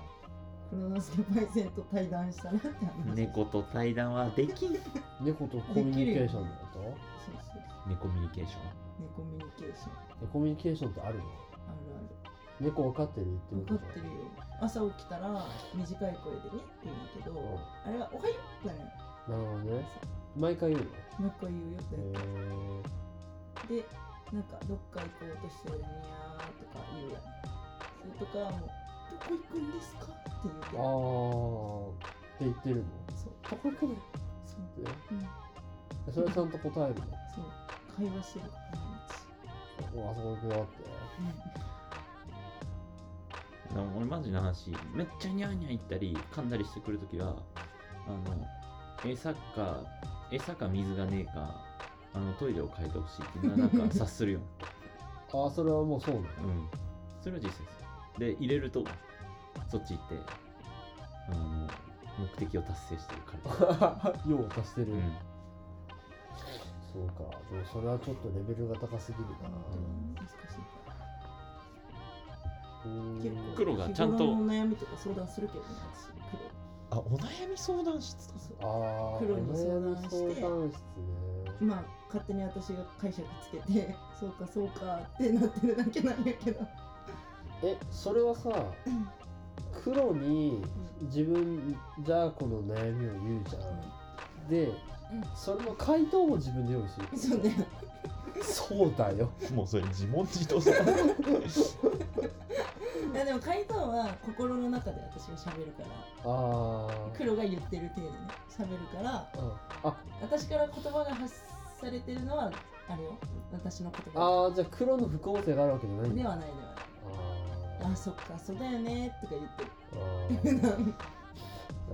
[0.70, 3.14] 黒之助パイセンと対談したらって話。
[3.14, 4.77] 猫と対談はできん。
[5.20, 6.83] 猫とコミュニケーションのこそう
[7.53, 8.59] そう猫ミュニケーショ
[9.00, 9.92] 猫ミュニケーション。
[9.92, 11.18] あとでコミュニケーションってある？
[11.18, 11.31] のる
[12.61, 13.74] 猫分かってる言ってと？
[13.74, 14.12] 分かってるよ。
[14.61, 17.90] 朝起きたら短い声でねって言うんだけどうん。
[17.90, 18.79] あれはおはようだね
[19.29, 19.85] なるほどね。
[20.37, 20.83] 毎回言う
[21.18, 21.29] の？
[21.29, 21.96] もう一回言うよって。
[23.74, 23.87] へで
[24.33, 27.22] なんかどっか行こうとしてるにゃーとか言うやん。
[28.16, 28.70] それとかはもう
[29.14, 30.05] どこ行くんですか？
[30.05, 30.12] って
[30.44, 31.90] 言うてー、あー。
[31.90, 32.83] って言ってるの？
[33.16, 33.96] そうどこ行くのっ
[34.46, 34.85] そう。
[34.85, 36.11] てう。
[36.11, 36.12] ん。
[36.14, 37.00] それはちゃんと答えるの？
[37.35, 37.44] そう。
[37.96, 39.96] 会話してるから毎日。
[39.96, 40.83] おあそこ行くよって。
[43.72, 44.70] ンでも俺マジな話。
[44.92, 47.37] めっちゃニャーニャー言ったり噛んだりしてくるときは
[48.07, 49.81] あの餌か
[50.31, 51.61] 餌か水がねえか
[52.12, 54.40] あのトイレを変えてほしいっていうのはなんか察するよ
[55.33, 56.27] ああそれはもうそうなの？
[56.48, 56.68] うん。
[57.20, 57.85] それは実際です
[58.18, 58.85] で入れると
[59.69, 60.19] そっち行って
[61.29, 61.69] あの
[62.19, 65.12] 目的を達成してる彼用を足してる、うん。
[66.93, 67.37] そうか。
[67.51, 69.49] でもそれはちょっとレベルが高すぎるな。
[69.49, 70.85] うん難しい
[73.23, 75.67] 結構黒がちゃんと日頃の悩みとか相談するけどね
[76.90, 80.81] あお悩み相談室だそうああ黒に相談して相談室ね。
[81.61, 86.61] まあ勝手に私が解釈つけて そうかそうかってなってるだけなんやけど。
[87.62, 88.51] えそれはさ
[89.85, 90.64] 黒に
[91.03, 94.49] 自分じゃあこの悩みを言うじゃん。
[94.49, 94.73] で
[95.37, 97.07] それの回答も自分で用意する。
[97.16, 97.66] そうね
[98.42, 99.31] そうだよ。
[99.55, 100.77] もうそれ自問自答だい
[103.16, 105.88] やでも回答は心の中で私が喋るから。
[106.25, 107.16] あー。
[107.16, 108.16] 黒が言ってる体でね
[108.51, 109.31] 喋るから。
[109.37, 109.53] うん。
[109.88, 109.94] あ。
[110.23, 111.35] 私から言葉が発
[111.81, 112.51] されてるのは
[112.88, 113.18] あれよ。
[113.53, 114.20] 私の言葉。
[114.20, 116.23] あーじゃあ黒の副音声があるわけじゃないんだ。
[116.23, 116.93] ではないではない
[117.83, 119.65] ああそっかそうだよねとか言って。
[119.95, 120.95] ーあー。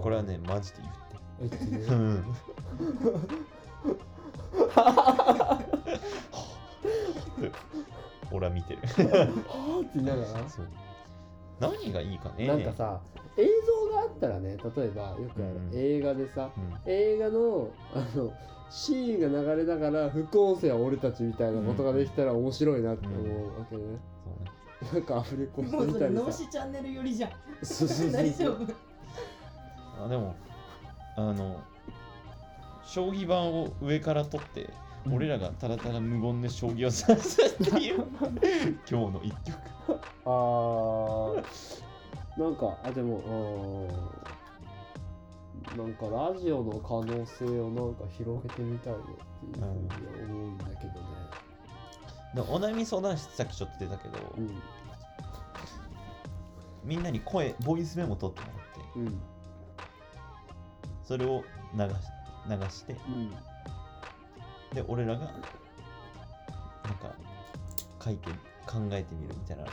[0.00, 0.78] これはねマジで
[1.40, 1.56] 言って。
[1.56, 2.24] ね言ってうん。
[8.32, 8.80] 俺は見てる。
[8.82, 10.68] はーって言いながらそう。
[11.58, 12.46] 何がいいかね。
[12.46, 13.00] なんかさ
[13.36, 13.50] 映像
[13.96, 15.70] があったらね例えばよくある、うん。
[15.74, 16.74] 映画でさうん。
[16.86, 18.32] 映画のあの
[18.70, 23.18] シーンが流れながら副音声は俺たちみたいなことができたら面白いなって思う
[23.58, 23.90] わけね、そう
[24.44, 24.50] ね
[24.92, 27.30] なんかアフレコしてもうそれ脳死チャンネル寄りじゃん。
[27.62, 28.66] そうそうそう大丈夫。
[30.04, 30.34] あでも
[31.16, 31.62] あの
[32.84, 34.70] 将棋盤を上から取って、
[35.04, 35.14] うん。
[35.14, 38.06] 俺らがただただ無言で将棋を指すっていう
[38.88, 39.58] 今日の一曲
[40.24, 41.44] あー
[42.38, 43.88] なんかあでもうん
[45.76, 51.19] なんかラジオの可能性をなんか広げてみたいよっていうふうには思うんだけどね
[52.34, 54.60] でもお悩み相談室さっきちょっと出たけど、うん。
[56.84, 59.20] みんなに声ボイスメモ取ってもらってうん。
[61.04, 61.42] それを
[61.74, 61.90] 流し
[62.48, 63.30] 流してうん。
[64.74, 65.30] で俺らがなん
[66.94, 67.14] か
[68.02, 68.30] 書いて
[68.66, 69.70] 考えてみるみたいなの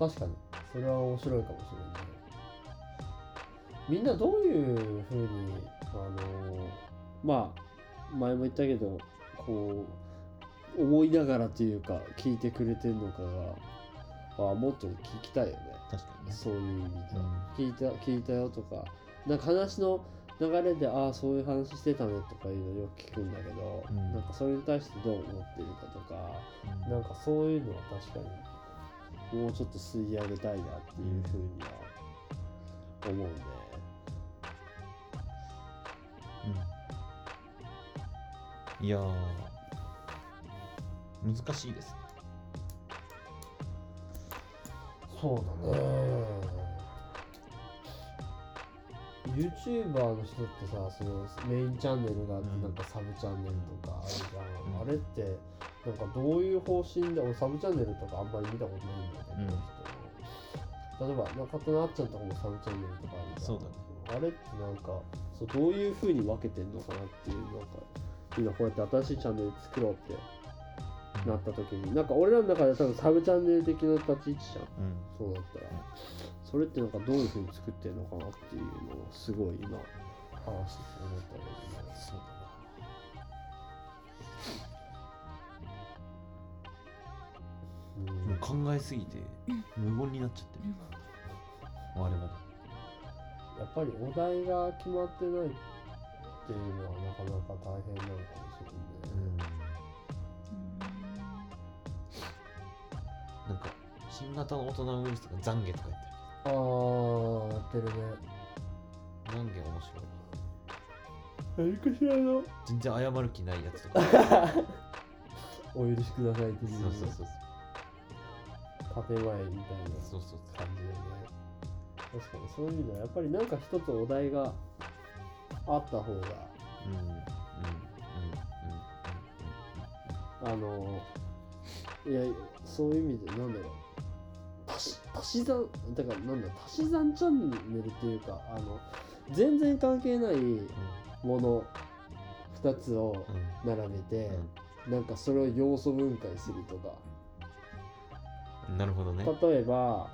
[0.00, 0.34] あ確かに。
[0.72, 1.86] それは面白いかもしれない。
[1.86, 2.24] ね
[3.88, 5.28] みんなどういうふうに
[5.92, 6.68] あのー
[7.22, 8.98] まあ前も言ったけど
[9.36, 10.03] こう
[10.78, 15.58] 思いながらというか聞いてくれてるのかがあもっと聞きたいよね。
[15.90, 16.32] 確かにね。
[16.32, 17.24] そういう意味でうん。
[17.24, 18.84] は、聞いた聞いたよとか。
[19.26, 20.00] なんか話の
[20.40, 23.96] 流れでああそういう話してたねとかいうのよく聞くんだけど、うん。
[24.12, 26.40] なんかそれに対してどう思ってるかとか
[26.86, 26.90] うん。
[26.90, 28.18] なんかそういうのは確か
[29.32, 31.68] にもうちょっと吸い上げたいなっていうふうには
[33.06, 33.32] 思うね。
[38.80, 38.86] うん。
[38.86, 39.53] いやー
[41.24, 41.88] 難しいです。
[41.88, 41.94] ね
[45.20, 45.78] そうだね。
[49.34, 52.72] YouTuber の人ってさ、そのメインチャンネルがあって、うんなん。
[52.72, 54.74] かサブチャンネルとかあるじゃん。
[54.74, 55.38] うんあれって、
[55.86, 59.48] なんかどういう方針で、俺サブチャンネルとかあんまり見たことないんだけど、うん。
[59.48, 63.46] 人の例えば中田のあっちゃんとかもサブチャンネルとかあるじゃん。
[63.46, 63.70] そうだね。
[64.06, 64.82] あれってなんか
[65.38, 67.56] そうどういう風に分けてんのかなっていうなんか
[68.36, 70.12] 今こうやって新しいチャンネル作ろうって
[71.26, 74.34] なった時になんか俺らの中で多分サブチャンネル的な立ち位置じゃん。
[74.34, 74.96] うん。
[75.18, 75.66] そうなったら。
[76.44, 81.44] それってなんかどういう風に作ってんのかなっていうのをすごい今話してて思ったけど。
[81.44, 81.50] ね
[81.94, 82.34] そうだ
[87.98, 88.06] うん。
[88.06, 89.18] なもう考えすぎて
[89.76, 90.64] 無言になっちゃってる。
[91.96, 92.44] 我々
[93.58, 95.50] やっぱりお題が決まってないっ
[96.46, 99.63] ていうのはなかなか大変なのかもしれないね。
[103.48, 103.70] なんか
[104.10, 105.88] 新型の大人ウイルスとか懺悔とか
[106.44, 107.84] あー、やってる。
[107.84, 107.90] ね。
[109.32, 110.04] 言ってる懺悔面白い。
[111.56, 114.00] 何かしらの全然謝る気ないやつとか。
[115.76, 117.26] お許しくださいっていうそうそうそう。
[119.08, 120.94] 建前みたいなそうそうそう感じでね。
[122.12, 124.52] 確かにそういう意味ではやっぱりなんか一つお題が
[125.66, 126.20] あった方が、
[126.86, 126.92] うん。
[126.92, 127.00] うん。
[127.00, 127.24] うん。
[130.44, 130.52] うん。
[130.52, 131.00] あの、
[132.06, 132.20] いや、
[132.64, 133.72] そういう意味でなんだろう。
[134.66, 138.78] 足し足し算、だからなんだ、足し算チャンネルっていうか、あの、
[139.32, 140.36] 全然関係ない
[141.22, 141.64] もの
[142.62, 143.24] 2つを
[143.64, 144.30] 並べて、
[144.86, 144.92] うん。
[144.92, 146.88] なんかそれを要素分解するとか。
[148.68, 150.10] うんなるほどね、例えば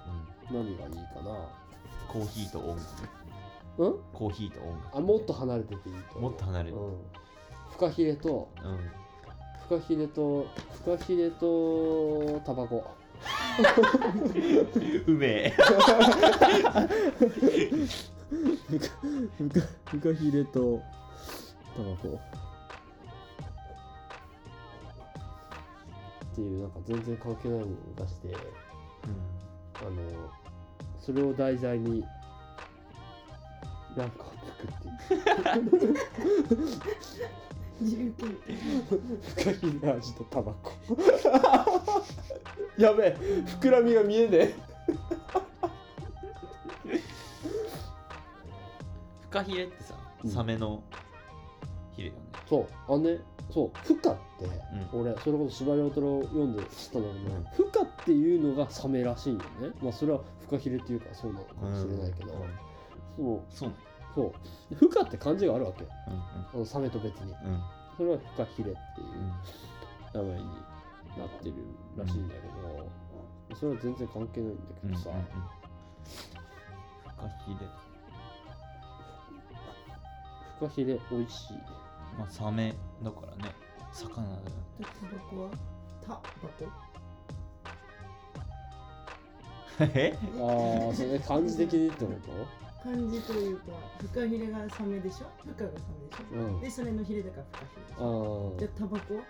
[0.51, 0.57] うん。
[0.57, 1.49] 何がいいかな。
[2.09, 2.81] コーヒーと音楽。
[3.79, 3.95] うん？
[4.13, 4.99] コーヒーと音楽。
[4.99, 6.99] あもっと離れてていいともっと離れるうん、
[7.71, 8.79] フカヒレとうん
[9.71, 10.49] フカヒレと
[10.85, 12.91] フカヒレとタバコ
[15.07, 16.11] うめえフカフ
[19.49, 19.61] カ
[19.93, 20.83] フカヒレと
[21.77, 22.21] タバコ
[26.33, 28.37] っていうなんか全然関係ないものを出して
[29.77, 29.93] あの
[30.99, 32.05] それを題材に
[33.97, 34.67] なんかを作
[35.65, 35.95] っていく
[37.81, 40.73] フカヒレ味とタバコ。
[42.77, 43.17] やべえ
[43.61, 44.55] 膨らみが見えねえ。
[49.23, 50.31] フカヒレってさうん。
[50.31, 50.83] サメの
[51.93, 52.21] ヒレよね。
[52.49, 53.19] そうあのね
[53.51, 54.21] そうフカって、
[54.93, 57.45] 俺それこそ司馬遼太郎読んで知ったんだけど、うん。
[57.45, 59.71] フカっていうのがサメらしいんよね。
[59.83, 62.41] まあそれはフカヒレっていうかそうなのかもしれないけど、うん。
[63.17, 63.43] そう。
[63.51, 63.73] そう
[64.15, 64.33] そ
[64.71, 64.75] う。
[64.75, 65.91] フカって漢字があるわけよ。
[66.09, 67.33] うんあのサメと別に。
[67.45, 67.53] うん。
[67.53, 67.61] うん
[67.97, 69.09] それはフカヒレっていう
[70.15, 70.47] 名前に
[71.19, 71.55] なってる
[71.99, 75.11] らしいんだけど、それは全然関係ないんだけうんどさ、
[77.05, 77.57] フカヒレ
[80.59, 81.59] フカヒレ美味しい。
[82.19, 83.55] まあサメだからね。
[83.93, 84.39] 魚だよ
[84.81, 85.51] タバコは
[86.01, 86.21] タバ
[86.59, 86.65] コ
[89.95, 90.17] え？
[90.39, 92.13] ああそれ漢字的にってこ
[92.83, 93.63] 漢字というか
[94.01, 95.27] フカヒレがサメでしょ？
[95.47, 96.57] フカがサメでしとうん。
[96.57, 99.15] ょでそれのヒレだからフカヒレでしあょーでタバコ？
[99.17, 99.23] は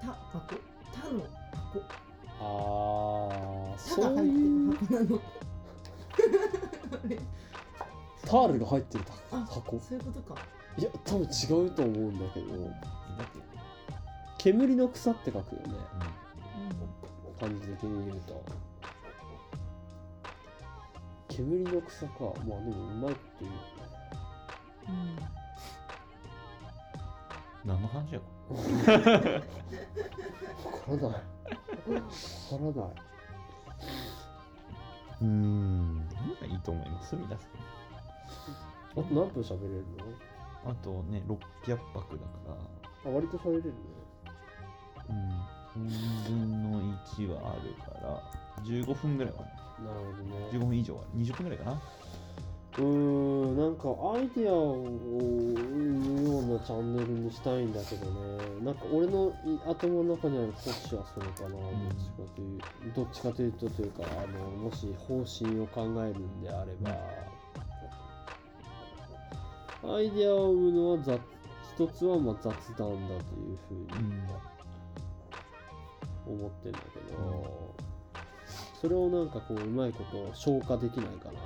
[0.00, 0.14] タバ
[0.48, 0.54] コ？
[0.92, 1.20] タの
[1.52, 1.80] 箱。
[2.40, 3.78] あー。
[3.78, 5.20] タそうが入っていうる箱なの。
[8.24, 9.78] タールが入ってるあ箱。
[9.80, 10.40] そういうことか。
[10.78, 12.46] いや多分違うと思うんだけど。
[12.48, 13.42] だって。
[14.38, 15.74] 煙の草って書くよね。
[17.36, 18.44] う漢字的に言うと
[21.34, 22.12] 煙の草か。
[22.20, 25.16] まあでもうまいこと言うよねん。
[27.64, 28.56] 何の話やわ
[30.86, 31.22] からないわか
[32.50, 32.92] らない
[35.20, 36.08] うん
[36.50, 37.14] いいと思います？
[37.16, 37.38] 皆さん。
[37.40, 39.84] あと何分喋れる
[40.66, 42.54] あとね600泊だから。
[42.54, 42.58] の
[43.06, 43.72] あ割と喋れるね。
[45.08, 45.86] うん。
[45.86, 45.88] 4
[46.28, 48.04] 分の1はあるから。
[48.64, 49.38] 15分ぐらいは
[49.84, 50.48] なるほどね。
[50.52, 51.82] 15分以上は20分ぐらいかな。
[52.78, 58.38] うーんなんかアイディアを生むようなチャンネルにしたいんだけどね。
[58.64, 61.60] なんか俺のい頭の中にある骨子はそれかな、どっ
[61.98, 62.60] ちかという
[62.94, 64.38] どっちかというとというかあの
[64.70, 66.90] もし方針を考えるんであれば、
[69.94, 71.20] アイディアを生むのは雑
[71.74, 73.86] 一つはまあ雑談だというふうに
[76.26, 77.74] 思ってんだけど、
[78.82, 81.38] それをなんかこううまいこと消化できないかな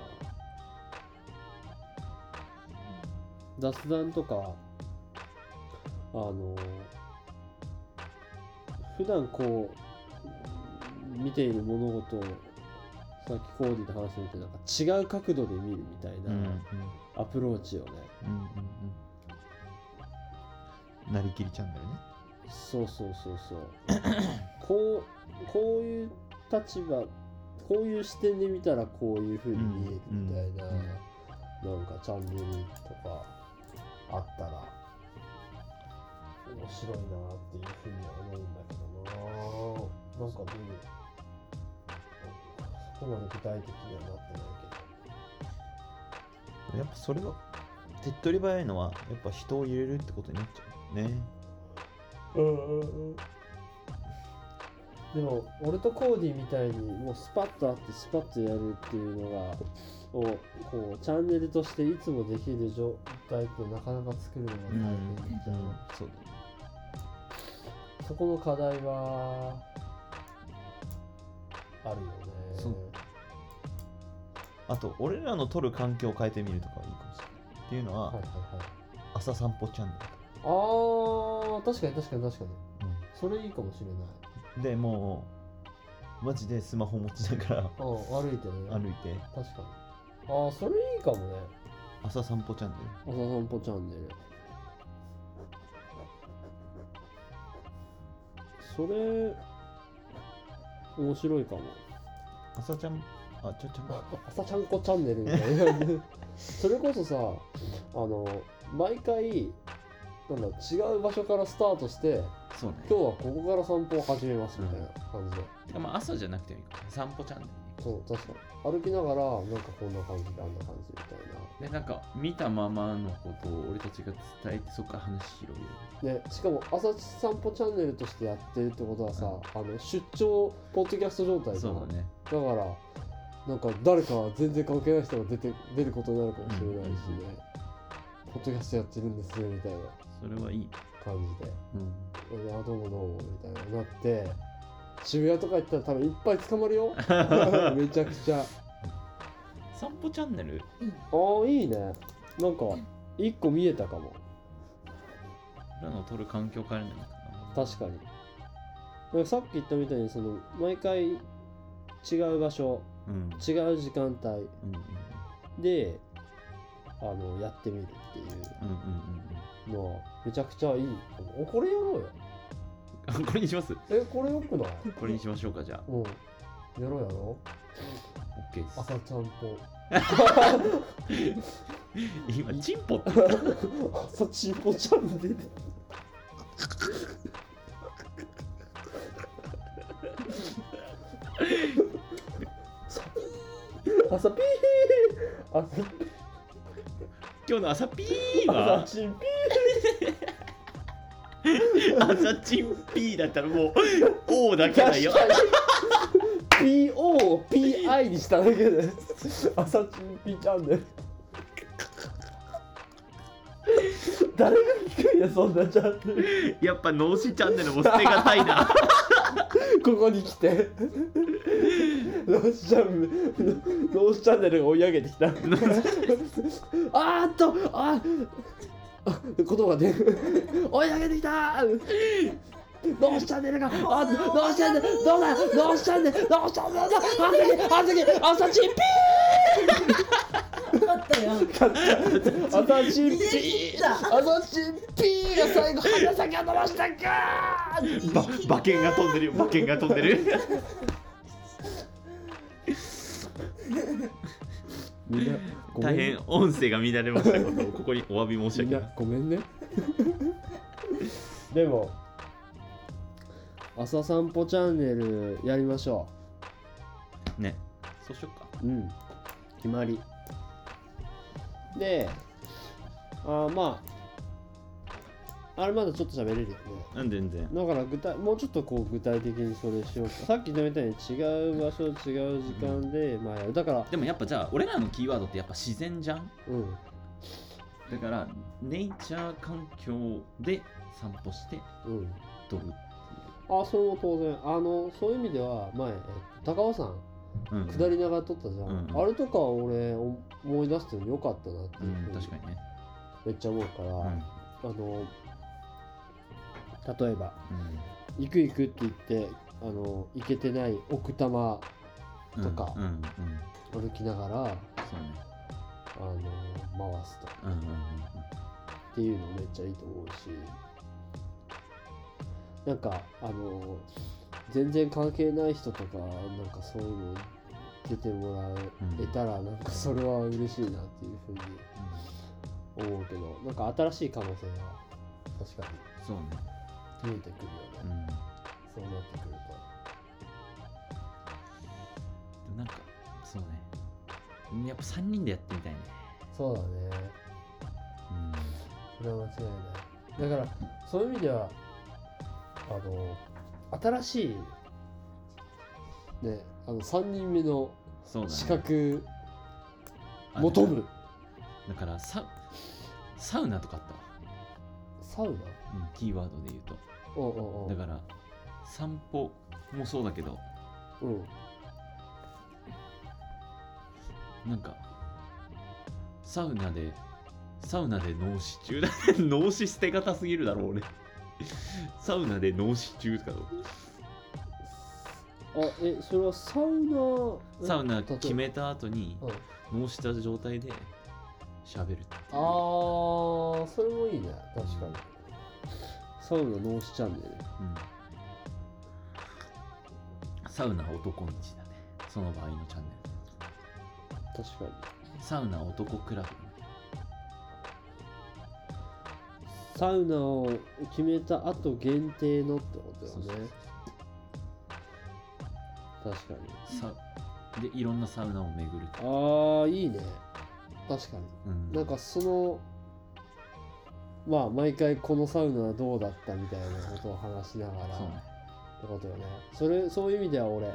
[3.59, 4.55] 雑談とか
[6.15, 6.57] あの
[8.97, 12.23] 普段こう見ている物事を
[13.29, 14.57] さっきコーディで話してみてなんか
[15.01, 16.51] 違う角度で見るみたいな
[17.17, 17.87] アプローチをね、
[18.23, 18.41] うんうん
[21.09, 21.15] うん。
[21.15, 21.93] なりきりチャンネルね。
[22.49, 23.59] そうそうそうそう。
[24.67, 26.11] こうこういう
[26.51, 27.05] 立場
[27.69, 31.79] こういう視点で見たらこういう風に見えるみたいな、うんうん。
[31.79, 33.25] なんかチャンネルとか
[34.13, 34.51] あったら
[36.47, 37.07] 面白いなっ
[37.51, 38.87] ていうふうには思うんだけど
[40.21, 40.27] な。
[40.27, 40.65] なんかでも
[42.99, 44.39] そこまで具体的にはなってな
[46.75, 47.35] いやっぱそれは
[48.03, 50.63] 手っ取り早いのはやっぱ人を入れるってことになっちゃ
[50.93, 51.11] うね。
[52.33, 53.17] けどうんうんうん
[55.15, 59.57] でも俺とコーディみたいにもうスパッとあってスパッとやるっていうのが
[60.13, 60.39] を
[60.71, 62.95] こうチャンネルとしていつもできる状
[63.29, 64.69] 態ってなかなか作るのが大
[65.29, 66.11] 変じゃん、そう
[68.07, 69.55] そこの課題は
[71.85, 72.13] あるよね。
[74.69, 78.77] あと俺らの撮る環境を変えてみるとかはいいかもしれないっていうのは、はいはいはい
[79.15, 79.95] 朝散歩チャンネ
[80.45, 82.23] あー確かに確かに。
[82.23, 82.57] 確かにル、
[83.15, 83.95] それいいかもしれない
[84.63, 85.25] でも
[86.23, 88.55] うマジでスマホ持ちながら歩いてね。
[88.71, 89.15] 歩いて。
[89.35, 90.35] 確かに。
[90.35, 91.23] ああそれいいかもね。
[92.03, 92.77] 朝散歩チャンネ
[93.07, 94.09] 朝散歩チャンネル。
[98.77, 99.35] それ
[100.99, 101.61] 面白いかも。
[101.61, 101.65] ル
[102.59, 103.03] 朝ちゃん
[103.43, 106.03] あちょちゃん 朝ちゃんこチャンネルみたいな。
[106.37, 108.27] それこそさあの
[108.73, 109.53] 毎回
[110.31, 112.23] なんだ違う場所からスタートして
[112.59, 112.77] そうね。
[112.89, 116.85] 今日はここから散歩を始めますみたいな感じで、てかまあ朝じゃなくてもいいか。
[116.85, 117.51] も散歩チャンネル
[117.83, 118.73] そう確かに。
[118.73, 124.13] 歩きながらなんかこんな感じであんな感じみたいでなんか見たままのことを俺たちが
[124.43, 125.61] 伝えてそこから話広
[126.03, 126.15] げる。
[126.15, 132.05] なでしかも朝散歩チャンネルとしてやってるってことはさ、あの出張ポッドキャスト状態じゃんそうだね。
[132.25, 132.77] だから
[133.47, 136.93] なんか誰か全然関係ない人が出て出ることになるかもしれないしね、
[138.37, 139.79] ポッドキャストやってるんですみたいな
[140.21, 140.69] それはいい、
[141.03, 141.53] 感じで。
[141.75, 144.27] うん、「あどうもどうも」みたいななって
[145.05, 146.93] 渋谷とか行ったら多分いっぱい捕まるよ。
[147.75, 148.45] めちゃくちゃ。
[149.75, 150.57] 散歩チャンネル？
[150.57, 150.63] いい
[151.13, 151.77] ああいいね。
[152.39, 152.65] なんか
[153.17, 154.13] 一個見えたかも。
[155.81, 157.07] 俺らの撮る環境変えるんじゃない
[157.55, 157.67] かな。
[157.67, 159.23] 確かに。
[159.23, 161.13] かさっき言ったみたいにその毎回
[162.11, 163.31] 違う場所うん。
[163.33, 164.29] 違う時間帯。
[164.29, 164.47] うん
[165.57, 165.63] うん。
[165.63, 165.99] で
[167.11, 168.27] あのやってみるっていう。
[168.63, 169.27] うんうんうん
[169.67, 170.89] のはめちゃくちゃいい。
[171.37, 172.09] おこれやろうよ。
[173.19, 173.77] うんこれにします？
[173.91, 174.69] えこれよくない？
[174.99, 175.83] これにしましょうかじゃあ。
[175.89, 176.03] うん。
[176.05, 177.37] やろうやろ
[178.55, 178.81] OK です。
[178.81, 179.59] 朝ちゃんと。
[182.29, 183.11] 今チンポって。
[183.13, 183.29] 言っ
[183.91, 185.37] た朝ちんぽチャンネル
[194.11, 194.45] 朝ピー。
[195.53, 195.69] 朝
[197.49, 199.27] 今日の朝ピー朝はチンピ
[202.01, 203.73] 朝チンピーだったらもう
[204.51, 205.13] O だけだよ。
[206.51, 208.89] PO を PI にしただけで
[209.55, 210.83] 朝チンピチャンネル。
[214.37, 214.63] 誰が
[214.97, 216.57] 聞くんやそんなチャンネル。
[216.61, 218.69] やっぱ脳死チャンネルも捨てがたいな
[219.85, 220.69] ここに来て。
[222.27, 223.13] ノースチャンネル
[223.95, 225.27] ノースチャンネルが追い上げてきた。
[226.93, 228.01] あーっとあ
[229.05, 230.19] あ言葉が出る
[230.71, 231.63] 追い上げてきた。
[233.01, 235.35] ノースチャンネルがあノースチャンネルどうだ？
[235.35, 238.77] ノースチャンネルノースチャンネルだあさきあさき朝チンピ
[240.73, 240.76] あ
[241.17, 247.81] ったよー朝チンピーピーだ朝チンピーが最後鼻先を伸ばしたか
[248.13, 249.33] ば馬券が飛んでるよ。
[249.33, 250.21] 馬券が飛んでる。
[255.09, 255.39] みんな
[255.73, 257.41] ごめん大変音声が乱れました。
[257.41, 258.95] ことをここにお詫び申しみんな上げます。
[258.97, 259.39] ごめんね。
[261.55, 261.91] でも
[263.77, 266.09] 朝散歩チャンネルやりましょ
[267.39, 267.55] ね。
[268.07, 268.49] そうしよっか。
[268.63, 268.91] ううん。
[269.59, 270.01] 決まり
[271.79, 272.09] で
[273.25, 273.81] あーま
[275.57, 276.55] ああれまだちょっと喋れるよね。
[276.97, 277.49] うん全然。
[277.55, 280.13] だから具体もうちょっとこう具体的にそれしようか。
[280.27, 281.95] さっき言ったみたいに違う場所違う
[282.43, 283.55] 時間で、まあやる。
[283.55, 286.31] だからでもやっぱじゃあ俺らのキーワードってやっぱ自然じゃん？
[286.49, 286.71] うん。
[287.91, 288.29] だから
[288.61, 290.61] ネイチャー環境で
[291.01, 292.13] 散歩してうん。
[292.51, 292.63] 撮る
[293.49, 294.37] あそれも当然。
[294.45, 295.95] あのそういう意味では前、えっ
[296.45, 296.95] と、高尾山
[297.53, 302.59] うん下りながら撮ったじゃん、うんあれとか俺お思い出してよかったなってういうふう確かにね。
[303.25, 303.97] めっちゃ思うから、うん。
[303.97, 304.23] あ
[304.63, 305.05] の
[307.07, 308.25] 例えばうん。
[308.25, 309.29] 行く行くって言って
[309.63, 311.61] あの行けてない奥多摩
[312.37, 312.75] うんとか
[313.73, 316.15] 歩きながらあの
[316.77, 320.31] 回すとっていうのめっちゃいいと思うし
[322.67, 323.79] なんかあの
[324.51, 326.05] 全然関係ない人とかな
[326.45, 327.15] んかそういうの
[327.89, 328.57] 出てもらん
[329.01, 331.41] えたらなんかそれは嬉しいなっていうふうに
[332.89, 334.53] 思うけどなんか新しい可能性が
[335.39, 335.69] 確か
[336.07, 336.23] そうね。
[337.05, 337.51] に見えてくるよ
[337.85, 338.07] うんね、
[338.75, 339.37] そうなってくるで
[342.51, 342.75] もなんか
[343.25, 344.69] そうね。
[344.69, 345.79] やっぱ3人でやってみたいね。
[346.37, 346.69] とそうだね。
[348.11, 348.33] うん。
[348.99, 349.43] それは間違い
[350.21, 350.31] ない。
[350.31, 350.49] だから
[350.91, 351.51] そういう意味では
[352.71, 353.17] あの
[354.01, 354.37] 新しい
[356.27, 357.71] ねあの3人目の
[358.05, 358.35] そうだね。
[358.35, 359.05] 資格
[360.35, 360.85] あ求む。
[361.69, 362.25] だからサ
[363.17, 364.01] サウナとかあったわ、
[365.01, 365.31] サウナ？
[365.31, 365.39] うん、
[365.95, 366.75] キーワードで言うと。
[367.17, 368.01] おうおうおうだから
[368.65, 369.33] 散歩
[369.73, 370.39] もそうだけど。
[371.03, 371.25] うん。
[374.51, 374.75] なんか
[376.25, 376.93] サウナで
[377.63, 378.89] サウナで脳死中だ
[379.19, 380.83] 脳死捨てがたすぎるだろ俺。
[382.01, 383.47] サウナで脳死中とかどう？
[385.57, 389.17] あえそれはサウナサウナ決めた後に
[389.73, 389.81] うん。
[389.81, 390.71] 脳した状態で
[391.65, 394.29] 喋るってあーそれもいいね。
[394.55, 394.95] 確かに、
[396.23, 397.75] サウナ脳死チャンネルうん。
[400.49, 401.37] サウナ男道だね。
[402.09, 402.91] その場合のチャンネ
[404.37, 404.71] 確かに。
[404.71, 404.75] ル
[405.21, 406.29] サウナ男クラブ。
[409.77, 410.49] サウナを
[410.91, 413.49] 決めた後限定のってことそうそうよね
[416.11, 416.79] 確かに。
[416.81, 416.93] さ
[417.61, 420.01] でいろんなサウナを巡るああいいね。
[420.89, 421.25] 確かに。
[421.47, 421.73] うん。
[421.73, 422.59] なんかその
[424.27, 427.97] まあ毎回このサウナはどうだったみたいなことを話しながら。
[427.97, 428.23] そうね。
[428.79, 429.25] ってことよね。
[429.55, 430.73] それそういう意味では俺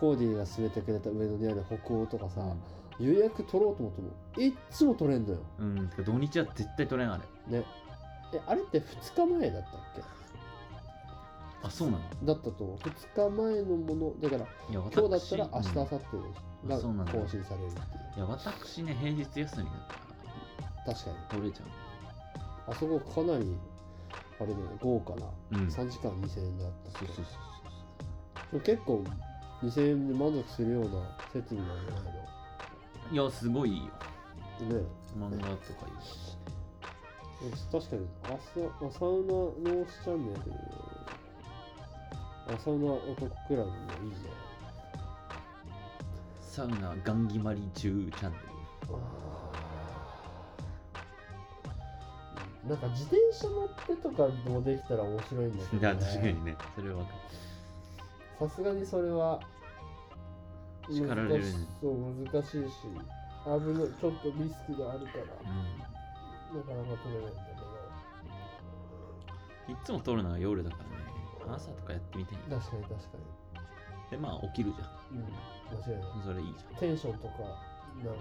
[0.00, 2.44] コーディが勧めてくれた上野にある北欧とかさ、
[2.98, 5.38] 予約取ろうと思ってもいっつも取れんのよ。
[5.60, 7.58] うん、土日は絶対取れんあれ。
[7.58, 7.64] ね。
[8.34, 10.21] えあれって2日前だったっけ？
[11.62, 12.02] あそうなの？
[12.24, 12.64] だったと。
[12.64, 16.68] 思う2日前のものだからいや今日だったら明日うん。
[16.68, 18.16] 明後日が更新されるっていう。
[18.16, 19.98] いや私ね平日休みだか
[20.86, 21.16] ら確かに。
[21.30, 21.64] 取れちゃ
[22.68, 23.56] あそこかなり
[24.40, 25.26] あれだよね豪華な。
[25.26, 25.68] ううん。
[25.68, 27.24] 3時間2000円だったっけそうそう
[28.50, 29.02] そう結構
[29.62, 33.84] 2000円で満足するような設備なんじゃないそういやすごいよ。
[34.68, 34.86] のね。
[35.18, 36.36] 漫画とかいいし。
[37.72, 40.40] 確かに朝あサウナノースチャンネル
[42.54, 44.16] あサウナ男クラブもいいね
[46.40, 48.38] サウナガン決まり中チャンネ
[52.68, 56.56] なんか自転車乗ってとかもできたら面白いんだけルいやど、ね、確かにね。
[56.76, 57.12] それは分か
[58.38, 59.40] さすがにそれは
[60.90, 61.40] 叱られるね。
[61.40, 62.74] 難しそう難しいし
[63.44, 65.24] 危ないちょっとリスクがあるから。
[65.24, 67.42] る、なかなか取れないんだ
[69.68, 70.91] うん、いっつも撮るのは夜だからね
[71.54, 73.00] 朝とかやってみてけど確かに確か
[74.10, 76.18] でまあ起きるじゃにうん間違いない。
[76.18, 76.80] んそれいいじゃん。
[76.80, 77.34] テンションとか
[78.04, 78.20] なんか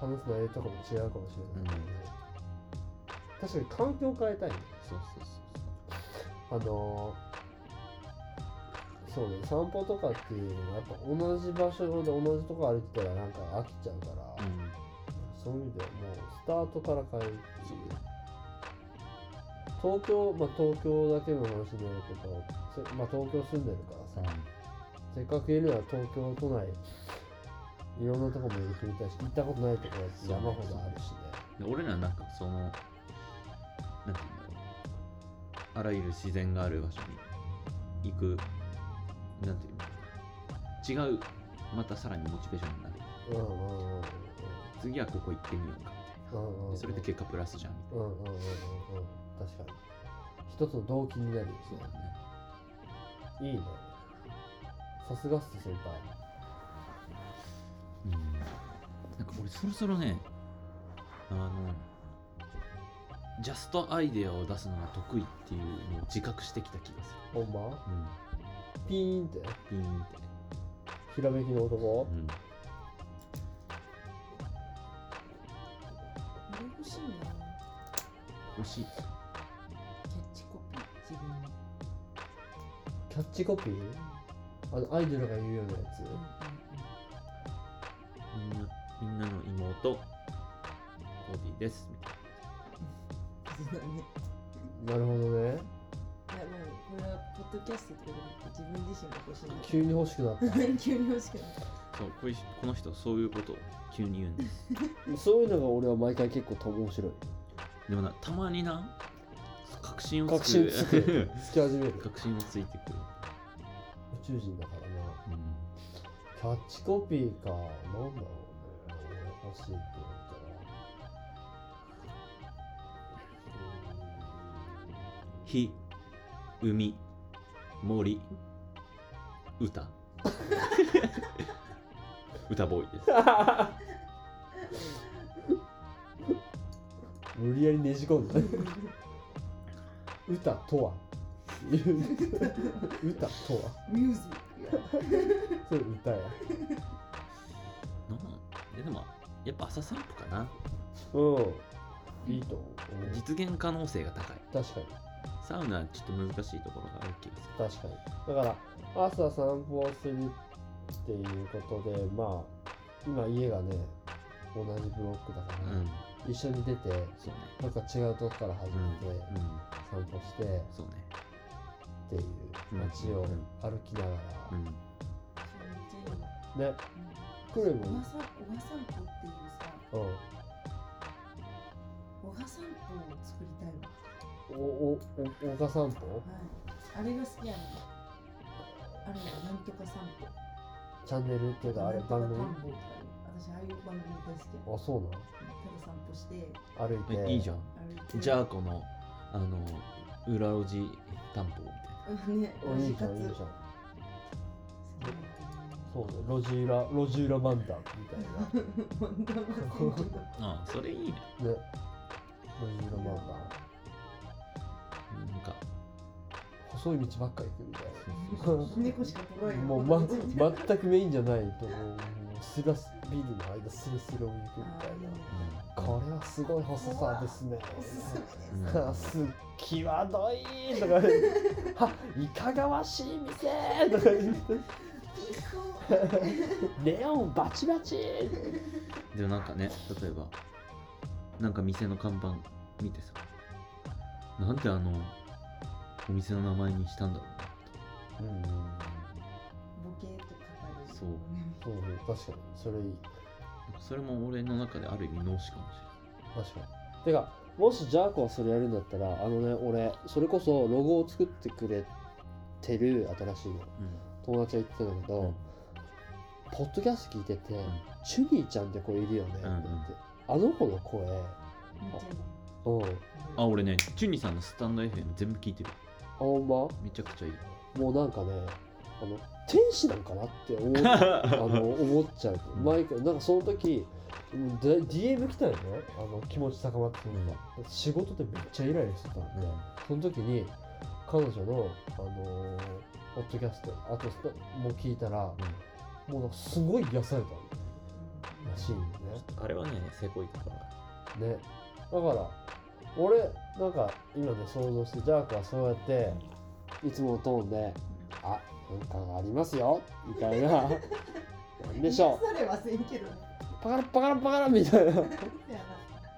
[0.00, 1.74] 話す内容とかも違うかもしれない。
[1.74, 1.92] けどね、
[3.40, 4.56] 確かに環境を変えたいね。
[4.88, 5.24] そうそう
[6.50, 7.28] そうあのー
[9.14, 10.94] そうね散歩とかっていうのはやっぱ
[11.24, 14.36] 同じ場所で同じとこ歩いてたらなんか飽きちゃうから、
[15.42, 17.80] そういう意味ではもうスタートから変えるってそいう。
[17.80, 17.88] う
[19.82, 22.42] 東京まあ東京だけの話になるけど
[22.74, 24.32] せまあ東京住んでるからさ、
[25.14, 26.66] せっかくいるなら東京都内
[28.00, 31.18] いろんなとこも行ってみたいし行ったことないところだって山ほどあるしね。
[31.58, 32.78] で俺らなんかそのなんて
[34.06, 34.50] 言うんだろ
[35.74, 37.00] うあらゆる自然がある場所
[38.02, 38.36] に行く
[39.44, 41.20] なんていうの違う
[41.76, 42.94] またさらにモチベーションになる。
[43.30, 44.02] うんうんうんうん。
[44.80, 45.97] 次はここ行ってみようか
[46.72, 48.24] でそれで結果プラスじゃんみたいうんうんうんうん。
[48.24, 48.32] うん
[49.38, 49.70] 確かに。
[50.52, 51.92] 一つの動機になるそうだね。
[53.40, 53.60] いいね。
[55.08, 55.74] さすがっす先輩。
[58.06, 58.12] うん。
[58.12, 60.20] なんか俺そろそろね
[61.30, 61.50] あの
[63.42, 65.60] ジャストアイデアを出すのが得意っていう
[65.92, 67.70] のを自覚してきた気がすほんま？
[67.70, 68.88] るうん。
[68.88, 69.40] ピーンって。
[69.70, 70.18] ピーンって。
[71.14, 72.06] ひらめきの男？
[72.10, 72.26] うん
[78.58, 78.84] 欲しい。
[78.84, 80.82] キャッチコピー？
[81.08, 81.34] 自分の。
[83.08, 83.76] キャッチコピー
[84.72, 86.00] あのアイドルが言うようなやつ？
[88.34, 88.58] うんうんみん。
[88.58, 88.68] な
[89.02, 89.94] みんなの妹。
[89.94, 91.88] コーディです。
[91.90, 92.14] みたい
[93.70, 94.02] そうだね
[94.86, 95.18] なるほどね。
[95.20, 98.16] いやもうこれはポッドキャストとか
[98.54, 99.54] じゃなくて自分自身が欲しいな。
[99.62, 100.46] 急に欲しくなった。
[100.78, 101.60] 急に欲しくなった。
[101.60, 101.66] な
[101.98, 103.56] そうこういうこの人そういうことを
[103.92, 104.68] 急に言うんです。
[105.24, 107.12] そういうのが俺は毎回結構と面白い
[107.88, 108.96] でもなたまにな
[109.80, 110.70] 確信を確つく。
[110.70, 111.30] 信つく。
[111.42, 111.92] つき始める。
[111.94, 112.98] 確信をついてくる、
[114.22, 114.86] 宇宙人だからな。
[115.28, 115.56] うん、
[116.38, 117.68] キャッチコピーかなんだ
[117.98, 118.22] ろうね。
[119.08, 120.58] 俺欲しいって言われたら。
[125.46, 125.72] 火
[126.62, 126.94] 海
[127.82, 128.20] 森。
[129.60, 129.88] 歌。
[132.50, 133.10] 歌ボーイです。
[133.10, 135.07] うーん
[137.38, 138.34] 無理やりねじ込んだ。
[140.28, 140.92] 歌とは？
[143.02, 143.30] 歌と
[143.64, 143.70] は？
[143.92, 144.22] ミュージッ
[145.68, 146.28] それ歌やなん
[148.78, 149.04] えでも
[149.44, 150.46] やっぱ朝散歩かな。
[151.14, 151.40] う
[152.28, 152.32] ん。
[152.32, 152.66] いいと思う。
[153.14, 154.36] 実現可能性が高い。
[154.52, 154.86] 確かに。
[155.46, 157.28] サウナはちょっと難しいところがある気
[157.58, 157.86] がする。
[157.86, 158.36] 確かに。
[158.36, 158.48] だか
[158.96, 160.28] ら朝散歩をするっ
[161.06, 162.70] ていうことでまあ
[163.06, 163.76] 今家がね
[164.54, 165.88] 同じブロックだから、うん
[166.26, 167.06] 一緒に出てそうね。
[167.62, 169.14] なんか違うとこから始めてうん
[169.90, 170.92] 散歩してそうね。
[172.06, 172.22] っていう
[172.72, 173.24] 街を
[173.62, 174.06] 歩きなが
[174.52, 174.64] うん。
[174.64, 174.70] ら、
[176.70, 176.74] ね。
[177.54, 178.02] クレ小もん。
[178.02, 178.84] 小賀散歩っ
[179.20, 179.62] ていうさ
[179.92, 180.00] うん。
[182.22, 183.74] 小賀散歩を作りたいわ。
[184.50, 185.00] おおお
[185.52, 186.18] おが散歩はい。
[186.98, 187.62] あれが好きやねん。
[189.08, 190.26] あれはなんとか散歩。
[191.06, 192.36] チャンネルっていうかあれなんとか番組？
[192.36, 192.74] 田んぼとかいう。
[193.38, 195.22] 私ああいう番組大好きやあそうなただ
[195.78, 196.34] 散歩して
[196.78, 197.22] の歩いて。
[197.28, 197.56] えいいじゃん。
[197.56, 197.60] 歩
[197.94, 198.18] いて。
[198.18, 198.82] じゃあこの
[199.32, 199.58] あの
[200.26, 200.90] 裏路地
[201.34, 201.66] 担保み
[202.18, 203.34] たいうんねおいいじゃんいいじゃん。
[205.92, 206.12] そうね。
[206.28, 208.48] 路地裏路地裏漫談みたいな。
[209.06, 211.14] うけどなあそれいいね。
[211.40, 211.56] 路
[212.80, 213.68] 地裏漫談。
[215.18, 215.52] なんか
[216.72, 217.84] 細い道ばっか行くみたい
[218.84, 220.00] 猫しか取らなないもうま
[220.66, 221.98] 全くメインじゃないともう。
[222.40, 225.82] スラスビルの間スレスレを行くみたいな。
[225.82, 227.58] これはすごい細さですね。
[227.78, 231.00] おすっ際どいとかは
[232.16, 233.90] いかがわしい店。
[233.90, 234.54] とか言って。
[236.84, 237.96] ネオンバチバチ。
[239.16, 240.26] でもなんかね例えば
[241.40, 242.36] なんか店の看板
[242.82, 243.14] 見てさ。
[244.38, 244.92] なんであの
[246.08, 247.24] お店の名前にしたんだろ
[248.20, 248.48] うなうんボ
[250.00, 251.08] ケとかかるそう。
[251.62, 251.74] そう
[252.06, 252.38] そう確かに。
[252.56, 252.94] それいい。
[253.78, 256.66] それも俺の中である意味脳死かもし確か
[256.98, 257.04] に。
[257.04, 261.84] てかもしジャーコがそれやるんだったらあのね俺それこそロゴを作ってくれ
[262.62, 263.66] てる新しいのれない、
[264.24, 265.34] 友達が言ってたんだけど、うん。
[266.50, 267.54] ポッドキャスト聞いてて、
[268.04, 269.94] チュニーちゃんって子いるよねって言って、
[270.26, 271.00] あの子の声。
[271.02, 272.14] めっちゃいい。
[272.64, 272.82] うん。
[273.36, 275.70] ああ俺ねチュニさんのスタンド FM 全部聞いてる
[276.18, 276.68] ほんま？
[276.82, 277.78] めちゃくちゃいい。
[277.80, 278.32] もうなんかね
[279.00, 282.40] あの天使なんかなって思う あの思っちゃう。
[282.62, 283.86] 毎回なんかその時
[284.32, 285.58] うんで DM 来たよね？
[285.98, 287.38] あの気持ち高まってくるのが、
[287.68, 289.48] 仕事でめっちゃイライラしてたんで、
[289.86, 290.46] その時に
[291.06, 292.58] 彼女の、あのー
[293.14, 294.06] ポッドキャストあと
[294.58, 295.34] もう聞いたら、も
[296.10, 297.28] うなんかすごい癒された
[298.50, 298.84] らしいよね。
[299.42, 300.50] あれはねせこいとこ
[301.20, 301.38] ろね。
[301.90, 302.30] だから
[302.96, 303.18] 俺
[303.58, 306.12] なんか今ね想像してジャークはそうやって
[306.86, 307.74] いつものトーンで
[308.22, 310.48] 「あなんかがありますよ」みたいな
[311.66, 312.38] 「なんでしょう。
[312.38, 313.12] れはせんけどね。
[313.62, 314.92] パカラパカラパカラ」みたいな。
[314.92, 315.06] せやな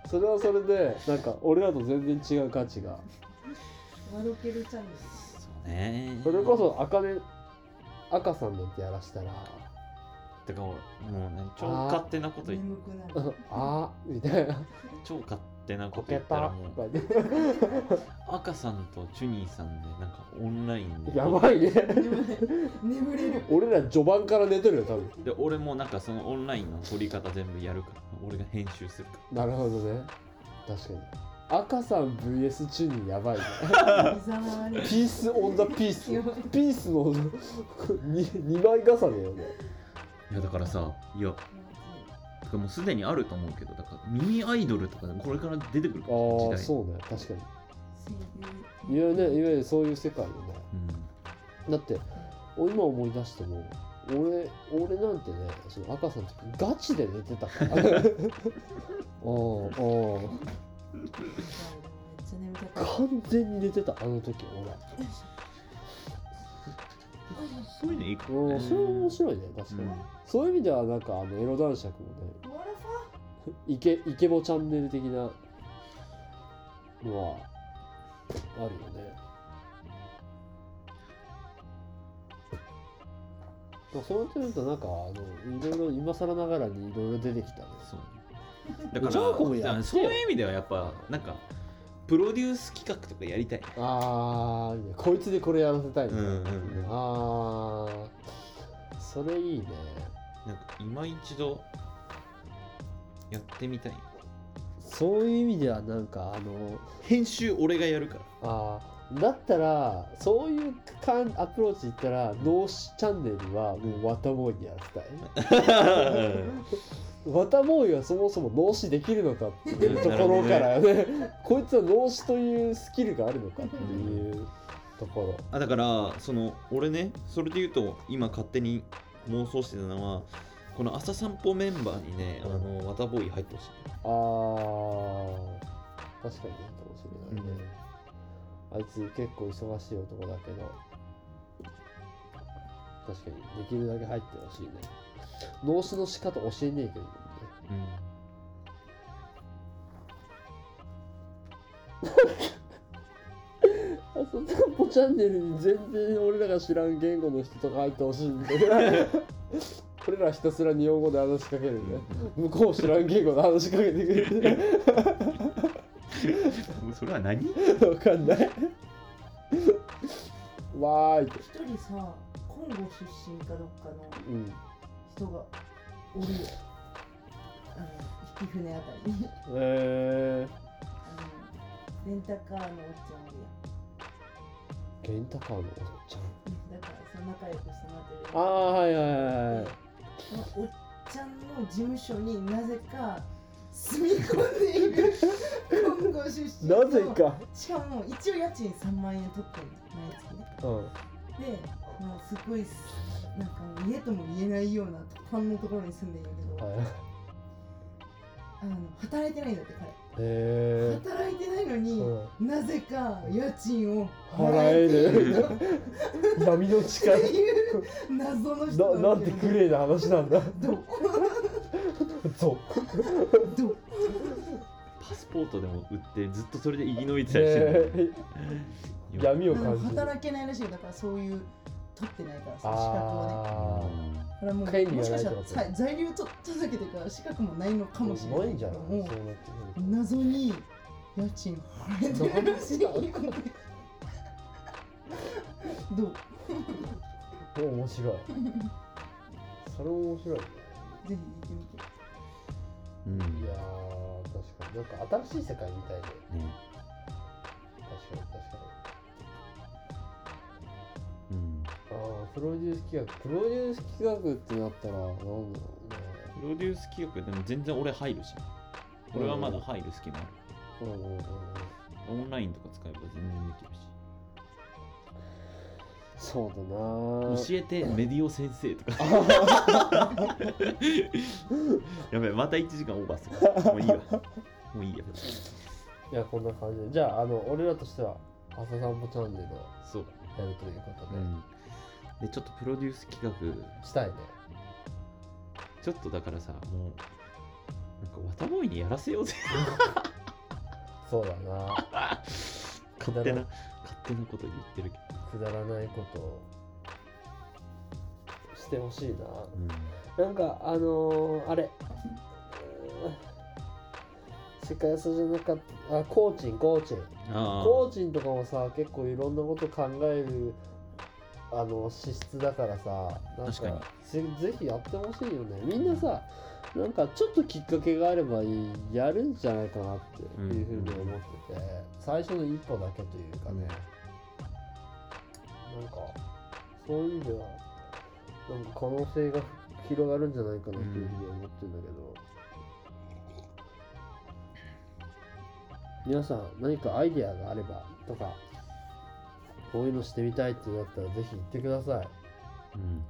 [0.08, 2.98] それはそれでなんか俺らと全然違う価値が。
[4.12, 4.88] 笑けるチャンネ
[5.38, 6.20] そうね。
[6.24, 7.14] それこそ赤ね
[8.10, 9.30] 赤さんなんてやらしたら。
[10.46, 14.60] てか俺もうね超勝手なことル言っ眠くなる「あー」みたいな。
[15.04, 16.70] 超勝手な「ことこけた」言ったらもう
[18.34, 21.16] 赤さんとチュニーさんでなんかオンラインで。
[21.16, 21.70] やばいね。
[22.82, 23.42] 眠れる。
[23.50, 25.24] 俺ら序盤から寝てるよ多分。
[25.24, 30.02] で俺もなんかそのオンラインの撮り方全部やるから俺が編集するかなるほどね。
[30.66, 31.00] 確かに。
[31.52, 33.42] 赤さん VS チュニーやばいね。
[34.88, 36.10] ピースオンザピース。
[36.50, 39.44] ピースの 2, 枚重ねよね
[40.30, 41.34] らいやだからさいや
[42.50, 46.98] てかもうすでにあると思うけどだから耳アイドルとかでこれから出てくるかあも時代あそうね。
[47.08, 47.34] 確か
[48.88, 48.96] に。
[48.96, 50.34] いいやねいわゆるそういう世界よね。
[51.68, 51.72] うん。
[51.72, 51.98] だって
[52.56, 53.64] お今思い出しても
[54.08, 55.36] 俺俺なんてね
[55.68, 58.02] その赤さんの時ガチで寝てたから。
[59.22, 62.84] おうおうめっちゃ眠たかった。
[62.96, 64.34] 完全に寝てたあの時
[67.80, 68.54] そういうのいいか俺もね。
[68.54, 69.94] うんそれは面白いね確かに、うん。
[70.26, 72.14] そういう意味ではなんかあのエロ男爵もね。
[73.66, 75.30] イケイケボチャンネル的なの
[77.16, 77.36] は
[78.56, 79.20] あるよね。
[84.06, 87.64] そうやってとなんかあのいろいろ今更ながらにいろいろ出てきたね。
[87.90, 88.00] そう
[88.92, 89.12] だから
[89.82, 91.34] そういう意味ではやっぱなんか
[92.10, 93.60] プロデュース企画とかやりたい。
[93.76, 96.08] ああ、こいつでこれやらせたい。
[96.08, 96.86] うんうんうん。
[96.88, 97.88] あ
[98.96, 99.64] あ、それいいね。
[100.44, 101.60] なんか今一度
[103.30, 103.92] やってみたい。
[104.84, 108.20] そういう意味ではなんかあの編集俺がやるから。
[108.42, 116.44] あーだったらそういうかんアプローチいったら脳死チャンネルはもうワタボーイにやらせたい
[117.26, 121.06] ワタボーイはそもそも脳死できるのかっていうところからね
[121.44, 124.46] こいつは脳死というスキルがあるのかっていう。
[124.98, 128.82] ところあだからその俺ねそれで言うと今勝手に
[129.30, 130.20] 妄想してたのは
[130.76, 133.70] この朝散歩メンバーにね、あのワタボーイ入ってほしい。
[134.04, 135.60] あー
[136.22, 137.04] 確かにいいかもし
[137.34, 137.64] れないね、
[138.72, 140.70] あいつ結構忙しい男だけど
[143.06, 144.72] 確かにできるだけ入ってほしいね
[145.64, 147.10] 脳死の仕方教えねえけどね
[154.14, 158.66] あそ散歩チャンネルに全然俺らが知らん言語の人とか入ってほしいんだけど
[160.08, 161.80] 俺らひたすら日本語で話しかけるね。
[162.36, 164.58] 向こう知らん言語で話しかけてくれる。
[166.84, 167.46] うん、それは何？
[167.46, 168.38] わかんない。
[170.78, 171.26] わーい。
[171.26, 172.14] 一人さ
[172.48, 173.94] コンゴ出身かどっかの。
[174.26, 174.52] うん
[175.20, 175.44] 人が
[176.14, 176.38] おるよ。
[177.76, 177.86] あの
[178.40, 179.28] 引き船あたりに。
[179.54, 180.48] え
[180.80, 180.86] あ
[182.06, 185.64] のレンタカーのおっちゃんおるー、レンタカーのおっ
[186.08, 186.22] ちゃん？
[186.72, 189.14] やんだからさ仲良くしてもらってるああはいはいはい
[189.56, 189.64] はい。
[189.64, 189.70] で
[190.26, 190.70] そのおっ
[191.12, 193.22] ちゃんの事務所になぜか
[193.72, 195.26] 住み込んでいる出
[196.64, 196.78] 身の。
[196.84, 197.36] なぜか？
[197.52, 200.46] しかも一応家賃3万円取ってる毎月ね。
[200.62, 200.88] うん。
[201.44, 201.60] で
[202.00, 202.64] もうすごい
[203.40, 204.98] なんかもう家とも言えないような
[205.30, 206.86] ファンのところに住んでるんやけど、はい。
[208.62, 209.90] あの働いてないんだって彼。
[210.18, 215.46] へ働いてないのに、うなぜか家賃を払えるる。
[216.44, 220.42] 闇のって力いう謎の人ななんてグレーな話なんだ。
[220.60, 220.84] どう？
[222.36, 223.56] そう？
[223.56, 223.76] どう？
[225.00, 229.88] パスポートでも売ってずっとそれで生き延びてたりしてる、ね闇を感じる。
[229.88, 230.68] 働けないらしいよ。
[230.68, 231.40] だからそういう
[232.00, 234.20] 取ってないからさ資格をね。
[234.20, 234.60] あこれはも
[234.96, 238.40] もしかしたらないってことさ材料と届けてから資格もないのかもしれない。
[238.40, 238.58] ないん。
[238.58, 239.08] じゃないも
[239.90, 240.54] 謎に
[241.16, 241.62] 家賃
[242.00, 242.88] 払えてるらしど
[246.08, 246.12] う？
[247.60, 248.14] お面白い。
[249.76, 250.44] それ面白いね。
[250.44, 250.46] ぜ
[251.08, 251.84] ひ行ってみて。
[253.06, 254.76] うんいやー確かに。
[254.76, 256.54] なんか新しい世界みたいでね
[257.80, 258.79] 確かに確かに
[262.34, 265.60] プロデュース企画プロデュース企画ってなったらなんだろうね。
[266.40, 268.34] プロデュース企画でも全然俺入るし。
[269.14, 270.26] 俺はまだ入る隙間ある。
[270.86, 271.18] うんうんうん。
[271.18, 271.24] うん
[272.10, 273.78] オンラインとか使えば全然できるし。
[276.16, 276.68] そうだな。
[277.36, 279.04] 教えてメディオ先生とか。
[282.10, 283.36] やべえまた1時間オーバーする。
[283.72, 283.96] もういいわ。
[284.74, 285.04] もういいや。
[286.12, 286.90] いやこんな感じで。
[286.90, 288.16] じゃああの俺らとしては
[288.50, 289.48] 朝散歩チャンネルを
[289.84, 290.04] そう
[290.36, 291.42] やるということで、うん
[292.20, 293.86] でちょっとプロデュース企画。
[293.86, 294.12] したいね。
[295.82, 299.34] ちょっとだからさもうなんかワタボーイにやらせようぜ。
[301.10, 301.86] そうだな。
[303.00, 303.46] 勝手な
[303.82, 306.40] 勝手なこと言ってるけくだらないことを
[308.54, 309.24] してほしいな。
[310.16, 311.70] ど、なんかあのー、あれ。
[314.62, 315.58] 世界差じゃなかっ
[315.88, 315.98] た。
[315.98, 316.98] あコーチンコーチン。
[317.32, 320.54] コーチンとかもさ結構いろんなこと考える
[321.52, 323.80] あの資質だからさなん確かに。
[324.04, 325.60] ぜぜひやってほしいよね。
[325.64, 326.20] みんなさ
[326.74, 331.60] なんかちょっときっかけがあればいいやるんじゃないかなっていうふうに思ってて、
[331.98, 333.66] 最初の一歩だけというかね、
[335.74, 335.94] なんか
[336.86, 337.38] そういう意味では
[338.48, 339.40] なんか可能性が
[339.88, 342.14] 広がるんじゃないかなというふうに思ってるんだけど、
[346.06, 348.32] 皆さん何かアイデアがあればとか
[349.72, 352.08] こういうのしてみたいってなったらぜひ言ってください。
[352.76, 353.04] うん。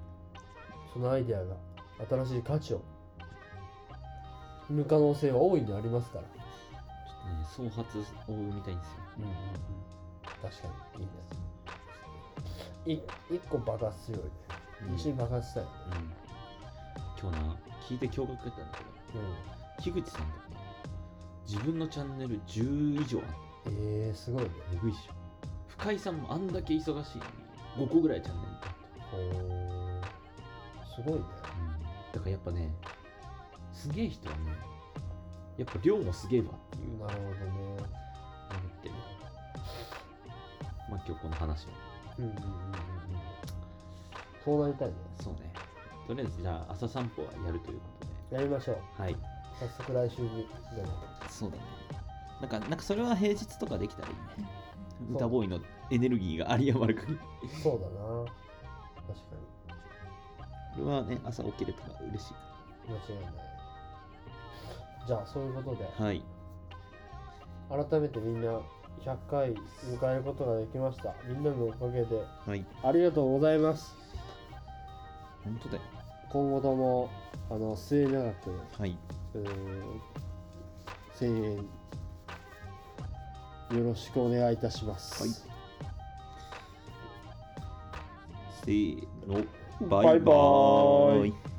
[0.93, 1.57] そのアイデアが
[2.09, 2.83] 新しい価値を
[4.69, 6.25] 生む可能性は大いにありますから。
[6.25, 6.31] ちょ
[7.57, 9.01] っとね、総発を生みたいんですよ。
[9.19, 9.37] うんうんうん。
[10.43, 11.05] 確かに。
[11.05, 11.09] いい
[12.87, 13.33] です。
[13.33, 14.91] い一個爆発するよりね。
[14.91, 14.97] うん。
[14.97, 15.77] 一緒に爆発したいよね
[17.21, 17.57] 今日な、
[17.87, 18.79] 聞いて驚愕だったんだ
[19.13, 20.41] けど、樋口さんとか、
[21.47, 23.29] 自分のチャンネル10以上ある
[23.67, 23.75] うん、
[24.07, 24.51] えー、すごいね。
[24.73, 25.20] えぐいっしょ。
[25.81, 27.25] 深井さんもあんだけ忙しいの
[27.85, 28.51] に、5個ぐらいチャンネル。
[30.95, 31.25] すごいね。
[32.13, 32.71] だからやっぱね、
[33.73, 34.43] すげえ人はね、
[35.57, 36.97] やっぱ量もすげえわっていう。
[36.97, 37.77] 思なるほどね。
[38.79, 38.95] ってる。
[40.91, 41.73] まあ今日この話は。
[42.19, 42.51] うんうんうんうんうん。
[44.45, 44.95] そうなりたいね。
[45.23, 45.51] そうね。
[46.07, 47.85] とりあえずじゃあ朝散歩はやるというこ
[48.29, 48.75] とやりましょう。
[48.99, 49.17] ではい。
[49.59, 50.89] 早速来週にでも。
[51.31, 51.63] そうだね。
[52.43, 54.60] なんかなんかそれは平日とかできたらいいね
[55.13, 57.49] 歌ボーイのエネルギーが有り余る限り。
[57.63, 58.25] そうだな。
[59.07, 59.37] 確か
[60.77, 62.35] これはね朝起きれたら嬉しい。
[62.89, 63.35] 間違いない。
[65.07, 65.85] じゃあそういうことで。
[65.85, 66.23] らはい。
[67.71, 68.61] 改めてみんな
[69.05, 71.15] 100回迎えることができました。
[71.27, 72.25] みんなのおかげで。
[72.47, 72.65] はい。
[72.83, 73.97] ありがとうございます。
[75.45, 75.83] 本当だよ。
[76.31, 77.11] 今後とも
[77.51, 78.97] あの末永くはい、
[79.35, 80.01] うーん
[81.19, 81.67] 声援
[83.73, 85.33] よろしくお願いいたします、はい。
[88.65, 89.45] せーの。
[89.89, 91.29] バイバーイ。
[91.29, 91.50] イ